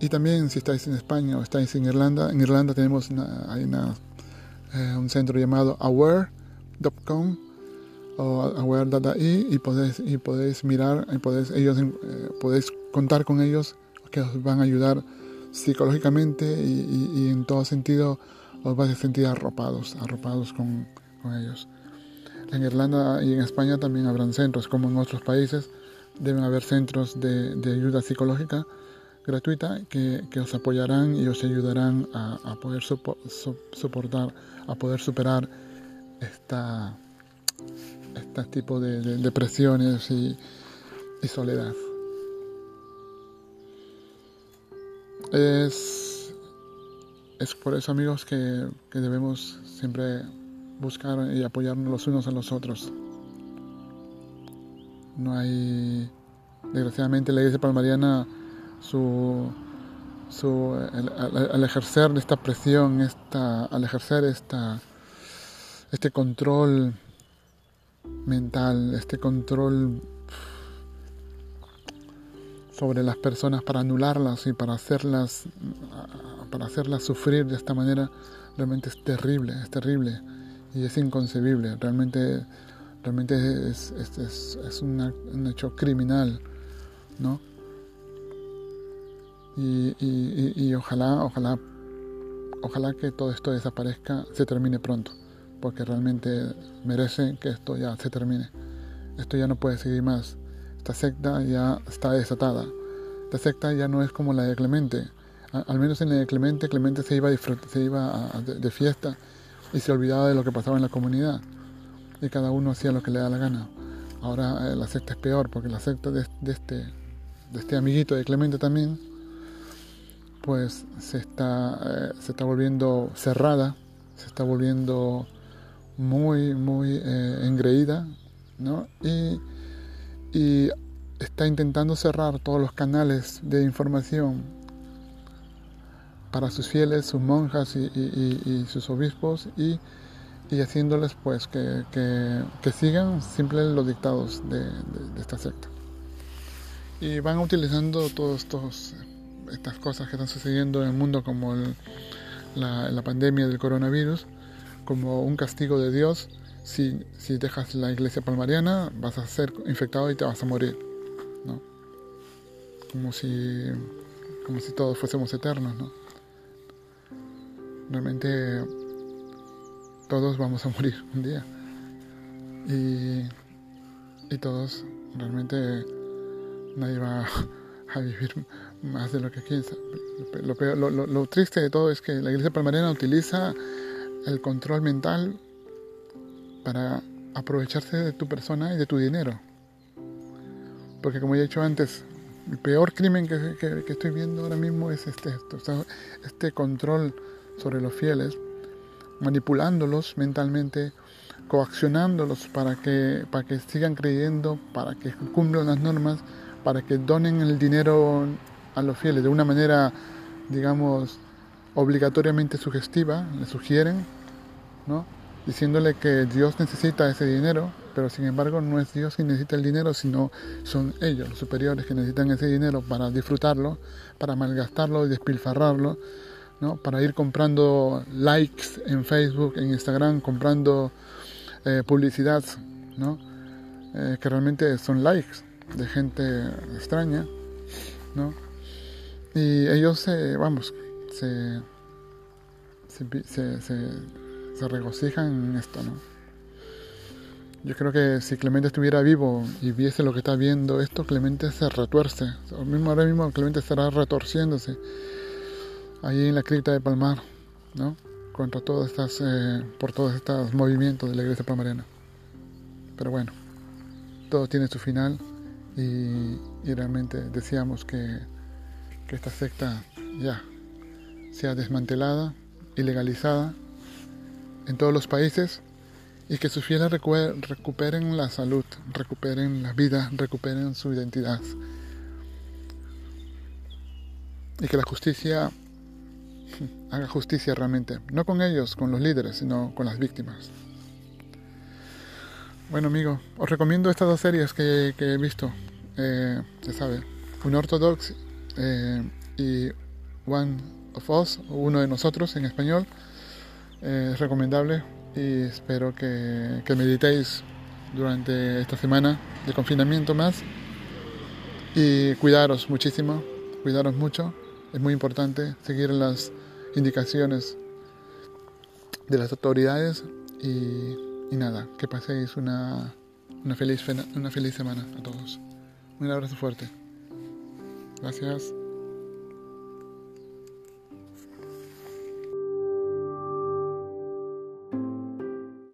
Y 0.00 0.08
también 0.08 0.50
si 0.50 0.58
estáis 0.58 0.84
en 0.88 0.94
España 0.94 1.38
o 1.38 1.42
estáis 1.42 1.76
en 1.76 1.86
Irlanda, 1.86 2.30
en 2.30 2.40
Irlanda 2.40 2.74
tenemos 2.74 3.08
hay 3.48 3.62
eh, 4.74 4.96
un 4.96 5.08
centro 5.08 5.38
llamado 5.38 5.76
aware.com 5.78 7.36
o 8.16 8.42
aware.ai 8.42 9.46
y 9.48 9.58
podéis, 9.60 10.00
y 10.00 10.18
podéis 10.18 10.64
mirar, 10.64 11.06
y 11.12 11.18
podéis, 11.18 11.52
ellos, 11.52 11.78
eh, 11.78 12.28
podéis 12.40 12.72
contar 12.92 13.24
con 13.24 13.40
ellos 13.40 13.76
que 14.10 14.20
os 14.20 14.42
van 14.42 14.58
a 14.58 14.64
ayudar 14.64 15.04
psicológicamente 15.52 16.44
y, 16.60 17.28
en 17.28 17.44
todo 17.44 17.64
sentido 17.64 18.18
os 18.64 18.74
vais 18.74 18.90
a 18.90 18.96
sentir 18.96 19.26
arropados, 19.26 19.96
arropados 20.00 20.52
con, 20.52 20.88
con, 21.22 21.34
ellos. 21.34 21.68
En 22.52 22.64
Irlanda 22.64 23.22
y 23.22 23.32
en 23.34 23.40
España 23.40 23.78
también 23.78 24.06
habrán 24.06 24.32
centros, 24.32 24.66
como 24.66 24.88
en 24.88 24.96
otros 24.96 25.22
países, 25.22 25.70
deben 26.20 26.44
haber 26.44 26.62
centros 26.62 27.20
de, 27.20 27.54
de 27.54 27.72
ayuda 27.72 28.02
psicológica 28.02 28.66
gratuita 29.26 29.82
que, 29.88 30.24
que, 30.30 30.40
os 30.40 30.54
apoyarán 30.54 31.14
y 31.14 31.26
os 31.28 31.44
ayudarán 31.44 32.08
a, 32.14 32.38
a 32.44 32.56
poder 32.56 32.82
soportar, 32.82 34.34
a 34.66 34.74
poder 34.74 35.00
superar 35.00 35.48
esta 36.20 36.96
este 38.14 38.44
tipo 38.44 38.80
de, 38.80 39.00
depresiones 39.18 40.10
y, 40.10 40.36
soledad. 41.26 41.74
Es, 45.32 46.32
es 47.38 47.54
por 47.54 47.74
eso 47.74 47.92
amigos 47.92 48.24
que, 48.24 48.68
debemos 48.92 49.58
siempre 49.64 50.22
buscar 50.80 51.32
y 51.34 51.42
apoyarnos 51.42 51.90
los 51.90 52.06
unos 52.06 52.26
a 52.28 52.30
los 52.30 52.52
otros. 52.52 52.92
No 55.18 55.36
hay, 55.36 56.10
desgraciadamente 56.72 57.32
la 57.32 57.40
iglesia 57.40 57.60
palmariana, 57.60 58.26
su, 58.80 59.50
su, 60.30 60.74
al, 61.52 61.64
ejercer 61.64 62.16
esta 62.16 62.36
presión, 62.36 63.00
esta, 63.00 63.66
al 63.66 63.84
ejercer 63.84 64.24
esta, 64.24 64.80
este 65.92 66.10
control 66.10 66.94
mental, 68.26 68.94
este 68.94 69.18
control 69.18 70.00
sobre 72.72 73.02
las 73.02 73.16
personas 73.16 73.62
para 73.62 73.80
anularlas 73.80 74.46
y 74.46 74.52
para 74.52 74.74
hacerlas 74.74 75.48
para 76.50 76.66
hacerlas 76.66 77.02
sufrir 77.02 77.46
de 77.46 77.56
esta 77.56 77.74
manera 77.74 78.10
realmente 78.56 78.88
es 78.88 79.02
terrible, 79.02 79.54
es 79.62 79.70
terrible 79.70 80.20
y 80.74 80.84
es 80.84 80.96
inconcebible, 80.96 81.76
realmente 81.76 82.46
realmente 83.02 83.34
es, 83.70 83.92
es, 83.92 84.82
un 84.82 85.46
hecho 85.46 85.74
criminal, 85.74 86.40
¿no? 87.18 87.40
Y, 89.56 90.74
ojalá, 90.74 91.24
ojalá, 91.24 91.58
ojalá 92.62 92.94
que 92.94 93.10
todo 93.10 93.32
esto 93.32 93.50
desaparezca, 93.50 94.24
se 94.32 94.46
termine 94.46 94.78
pronto 94.78 95.12
porque 95.60 95.84
realmente 95.84 96.54
merece 96.84 97.36
que 97.40 97.50
esto 97.50 97.76
ya 97.76 97.96
se 97.96 98.10
termine. 98.10 98.50
Esto 99.18 99.36
ya 99.36 99.46
no 99.46 99.56
puede 99.56 99.78
seguir 99.78 100.02
más. 100.02 100.36
Esta 100.76 100.94
secta 100.94 101.42
ya 101.42 101.80
está 101.88 102.12
desatada. 102.12 102.64
Esta 103.24 103.38
secta 103.38 103.72
ya 103.72 103.88
no 103.88 104.02
es 104.02 104.12
como 104.12 104.32
la 104.32 104.44
de 104.44 104.54
Clemente. 104.54 105.08
Al 105.52 105.78
menos 105.78 106.00
en 106.00 106.10
la 106.10 106.16
de 106.16 106.26
Clemente, 106.26 106.68
Clemente 106.68 107.02
se 107.02 107.16
iba, 107.16 107.30
se 107.36 107.82
iba 107.82 108.30
de, 108.44 108.70
fiesta 108.70 109.16
y 109.72 109.80
se 109.80 109.92
olvidaba 109.92 110.28
de 110.28 110.34
lo 110.34 110.44
que 110.44 110.52
pasaba 110.52 110.76
en 110.76 110.82
la 110.82 110.88
comunidad. 110.88 111.40
Y 112.20 112.28
cada 112.28 112.50
uno 112.50 112.70
hacía 112.70 112.92
lo 112.92 113.02
que 113.02 113.10
le 113.10 113.20
da 113.20 113.28
la 113.28 113.38
gana. 113.38 113.68
Ahora 114.22 114.72
eh, 114.72 114.76
la 114.76 114.86
secta 114.86 115.14
es 115.14 115.18
peor, 115.18 115.48
porque 115.50 115.68
la 115.68 115.80
secta 115.80 116.10
de, 116.10 116.26
este, 116.46 116.74
de 116.74 117.58
este 117.58 117.76
amiguito 117.76 118.14
de 118.14 118.24
Clemente 118.24 118.58
también, 118.58 118.98
pues 120.42 120.84
se 120.98 121.18
está, 121.18 121.78
eh, 121.84 122.12
se 122.20 122.32
está 122.32 122.44
volviendo 122.44 123.10
cerrada, 123.14 123.76
se 124.16 124.26
está 124.26 124.42
volviendo 124.42 125.26
muy, 125.96 126.54
muy 126.54 127.00
eh, 127.02 127.40
engreída, 127.42 128.06
¿no? 128.58 128.88
Y, 129.02 129.40
y 130.32 130.70
está 131.20 131.46
intentando 131.46 131.96
cerrar 131.96 132.38
todos 132.38 132.60
los 132.60 132.72
canales 132.72 133.40
de 133.42 133.62
información 133.62 134.42
para 136.30 136.50
sus 136.50 136.68
fieles, 136.68 137.06
sus 137.06 137.20
monjas 137.20 137.74
y, 137.76 138.64
sus 138.66 138.90
obispos 138.90 139.48
y, 139.56 139.78
haciéndoles 140.50 141.14
pues 141.22 141.46
que, 141.46 141.84
sigan 142.72 143.22
simplemente 143.22 143.74
los 143.74 143.86
dictados 143.86 144.42
de, 144.48 144.70
esta 145.18 145.38
secta. 145.38 145.68
Y 147.00 147.20
van 147.20 147.38
utilizando 147.38 148.08
todas 148.10 148.46
estas 149.52 149.78
cosas 149.78 150.08
que 150.08 150.16
están 150.16 150.28
sucediendo 150.28 150.82
en 150.82 150.88
el 150.88 150.94
mundo 150.94 151.22
como 151.22 151.54
la, 152.54 152.90
la, 152.90 153.02
pandemia 153.02 153.46
del 153.46 153.58
coronavirus 153.58 154.26
como 154.84 155.22
un 155.22 155.36
castigo 155.36 155.78
de 155.78 155.92
Dios. 155.92 156.28
Si, 156.64 157.04
si 157.16 157.38
dejas 157.38 157.74
la 157.74 157.92
iglesia 157.92 158.20
palmariana 158.20 158.90
vas 159.00 159.16
a 159.18 159.26
ser 159.26 159.52
infectado 159.66 160.10
y 160.10 160.16
te 160.16 160.24
vas 160.24 160.42
a 160.42 160.46
morir. 160.46 160.78
¿no? 161.44 161.60
Como 162.92 163.12
si, 163.12 163.66
como 164.46 164.60
si 164.60 164.72
todos 164.72 164.98
fuésemos 164.98 165.32
eternos. 165.32 165.76
¿no? 165.76 165.92
realmente 167.90 168.64
todos 170.08 170.38
vamos 170.38 170.64
a 170.66 170.70
morir 170.70 170.94
un 171.14 171.22
día. 171.22 171.44
Y, 172.66 173.22
y 174.34 174.38
todos, 174.38 174.84
realmente 175.16 175.84
nadie 176.76 176.98
va 176.98 177.26
a 177.94 178.00
vivir 178.00 178.46
más 178.82 179.12
de 179.12 179.20
lo 179.20 179.30
que 179.30 179.40
piensa. 179.40 179.74
Lo, 180.42 180.90
lo, 180.90 181.26
triste 181.26 181.60
de 181.60 181.70
todo 181.70 181.90
es 181.90 182.00
que 182.00 182.12
la 182.12 182.30
iglesia 182.30 182.50
palmarina 182.50 182.90
utiliza 182.90 183.54
el 184.26 184.40
control 184.40 184.82
mental 184.82 185.38
para 186.64 187.02
aprovecharse 187.34 187.96
de 187.96 188.12
tu 188.12 188.26
persona 188.26 188.74
y 188.74 188.78
de 188.78 188.86
tu 188.86 188.98
dinero. 188.98 189.38
Porque 191.02 191.20
como 191.20 191.34
ya 191.34 191.42
he 191.42 191.44
dicho 191.44 191.62
antes, 191.62 192.04
el 192.50 192.58
peor 192.58 192.92
crimen 192.92 193.28
que, 193.28 193.56
que, 193.60 193.92
estoy 193.92 194.10
viendo 194.10 194.42
ahora 194.42 194.56
mismo 194.56 194.90
es 194.90 195.06
este, 195.06 195.30
este 196.24 196.52
control 196.52 197.14
sobre 197.56 197.80
los 197.80 197.92
fieles, 197.92 198.36
manipulándolos 199.20 200.16
mentalmente, 200.16 200.92
coaccionándolos 201.48 202.48
para 202.48 202.76
que, 202.76 203.24
para 203.30 203.46
que 203.46 203.58
sigan 203.58 203.94
creyendo, 203.94 204.58
para 204.72 204.94
que 204.94 205.12
cumplan 205.12 205.66
las 205.66 205.80
normas, 205.80 206.18
para 206.64 206.82
que 206.82 206.98
donen 206.98 207.40
el 207.40 207.58
dinero 207.58 208.26
a 208.74 208.82
los 208.82 208.98
fieles 208.98 209.22
de 209.22 209.28
una 209.28 209.44
manera, 209.44 209.92
digamos, 210.48 211.18
obligatoriamente 211.74 212.58
sugestiva, 212.58 213.26
le 213.38 213.46
sugieren, 213.46 214.04
¿no? 214.86 215.04
diciéndole 215.46 215.94
que 215.94 216.26
Dios 216.26 216.60
necesita 216.60 217.08
ese 217.08 217.24
dinero, 217.24 217.70
pero 217.94 218.10
sin 218.10 218.26
embargo 218.26 218.60
no 218.60 218.78
es 218.78 218.92
Dios 218.92 219.16
quien 219.16 219.28
necesita 219.28 219.56
el 219.56 219.62
dinero, 219.62 219.94
sino 219.94 220.30
son 220.62 220.92
ellos, 221.00 221.30
los 221.30 221.38
superiores, 221.38 221.86
que 221.86 221.94
necesitan 221.94 222.30
ese 222.30 222.46
dinero 222.46 222.82
para 222.82 223.10
disfrutarlo, 223.10 223.78
para 224.18 224.36
malgastarlo 224.36 225.06
y 225.06 225.08
despilfarrarlo 225.08 225.96
para 226.82 227.02
ir 227.02 227.14
comprando 227.14 228.04
likes 228.12 228.82
en 228.86 229.04
Facebook, 229.04 229.54
en 229.56 229.70
Instagram, 229.70 230.20
comprando 230.20 230.90
eh, 231.64 231.82
publicidad, 231.86 232.42
¿no? 232.96 233.18
Eh, 233.94 234.16
que 234.20 234.28
realmente 234.28 234.76
son 234.78 235.04
likes 235.04 235.38
de 235.76 235.86
gente 235.86 236.48
extraña, 236.74 237.26
¿no? 238.14 238.34
Y 239.34 239.68
ellos, 239.68 240.00
se, 240.00 240.36
vamos, 240.36 240.74
se, 241.12 241.60
se, 242.88 244.68
regocijan 244.68 245.50
en 245.50 245.56
esto, 245.56 245.80
¿no? 245.82 245.92
Yo 247.64 247.74
creo 247.76 247.92
que 247.92 248.20
si 248.20 248.36
Clemente 248.36 248.68
estuviera 248.68 249.02
vivo 249.02 249.44
y 249.62 249.72
viese 249.72 250.02
lo 250.02 250.12
que 250.12 250.18
está 250.18 250.36
viendo 250.36 250.80
esto, 250.80 251.04
Clemente 251.04 251.52
se 251.52 251.68
retuerce. 251.68 252.32
mismo 252.64 252.90
ahora 252.90 253.04
mismo 253.04 253.30
Clemente 253.30 253.60
estará 253.60 253.90
retorciéndose 253.90 254.76
allí 256.02 256.28
en 256.28 256.34
la 256.34 256.42
cripta 256.42 256.72
de 256.72 256.80
Palmar, 256.80 257.22
¿no? 257.74 257.96
Contra 258.32 258.60
todas 258.60 258.90
estas, 258.90 259.20
eh, 259.20 259.64
por 259.78 259.92
todos 259.92 260.14
estos 260.14 260.54
movimientos 260.54 261.10
de 261.10 261.16
la 261.16 261.22
iglesia 261.22 261.44
palmarena. 261.44 261.84
Pero 262.96 263.10
bueno, 263.10 263.32
todo 264.30 264.46
tiene 264.48 264.68
su 264.68 264.78
final 264.78 265.18
y, 265.76 266.36
realmente 266.74 267.18
deseamos 267.30 267.84
que, 267.84 268.20
que, 269.06 269.16
esta 269.16 269.30
secta 269.30 269.82
ya 270.20 270.42
sea 271.32 271.54
desmantelada 271.54 272.34
y 272.76 272.82
legalizada 272.82 273.54
en 274.66 274.76
todos 274.76 274.92
los 274.92 275.06
países 275.06 275.62
y 276.28 276.38
que 276.38 276.48
sus 276.48 276.64
fieles 276.64 276.90
recuperen 276.90 278.16
la 278.16 278.28
salud, 278.28 278.64
recuperen 278.92 279.62
la 279.62 279.72
vida, 279.72 280.10
recuperen 280.12 280.74
su 280.74 280.92
identidad. 280.92 281.40
Y 284.60 284.66
que 284.66 284.76
la 284.76 284.82
justicia 284.82 285.50
haga 286.90 287.06
justicia 287.06 287.54
realmente, 287.54 287.98
no 288.12 288.24
con 288.24 288.42
ellos, 288.42 288.76
con 288.76 288.90
los 288.90 289.00
líderes, 289.00 289.36
sino 289.36 289.72
con 289.74 289.86
las 289.86 289.98
víctimas. 289.98 290.50
Bueno 292.70 292.88
amigo, 292.88 293.20
os 293.38 293.48
recomiendo 293.48 293.90
estas 293.90 294.08
dos 294.08 294.20
series 294.20 294.52
que, 294.52 294.94
he 294.98 295.16
visto, 295.16 295.52
eh, 295.96 296.42
se 296.60 296.72
sabe, 296.72 297.02
Un 297.44 297.54
Ortodox 297.54 298.14
eh, 298.56 299.02
y 299.36 299.68
One 300.26 300.56
of 300.94 301.08
Us, 301.10 301.40
uno 301.48 301.80
de 301.80 301.88
nosotros 301.88 302.36
en 302.36 302.44
español, 302.44 302.86
eh, 303.80 304.10
es 304.12 304.20
recomendable 304.20 304.82
y 305.16 305.42
espero 305.42 305.94
que, 305.94 306.62
que 306.64 306.74
meditéis 306.74 307.42
durante 307.94 308.60
esta 308.60 308.76
semana 308.76 309.18
de 309.46 309.52
confinamiento 309.52 310.14
más. 310.14 310.42
Y 311.74 312.14
cuidaros 312.16 312.68
muchísimo, 312.68 313.22
cuidaros 313.62 313.94
mucho, 313.94 314.34
es 314.72 314.80
muy 314.80 314.92
importante 314.92 315.54
seguir 315.62 315.90
las 315.90 316.32
indicaciones 316.78 317.56
de 319.08 319.18
las 319.18 319.32
autoridades 319.32 320.04
y, 320.40 321.34
nada, 321.34 321.68
que 321.78 321.88
paséis 321.88 322.36
una, 322.36 322.94
una, 323.44 323.56
feliz, 323.56 323.84
una 324.14 324.30
feliz 324.30 324.54
semana 324.54 324.86
a 324.98 325.02
todos. 325.02 325.40
Un 326.00 326.10
abrazo 326.10 326.36
fuerte. 326.36 326.68
Gracias. 328.00 328.57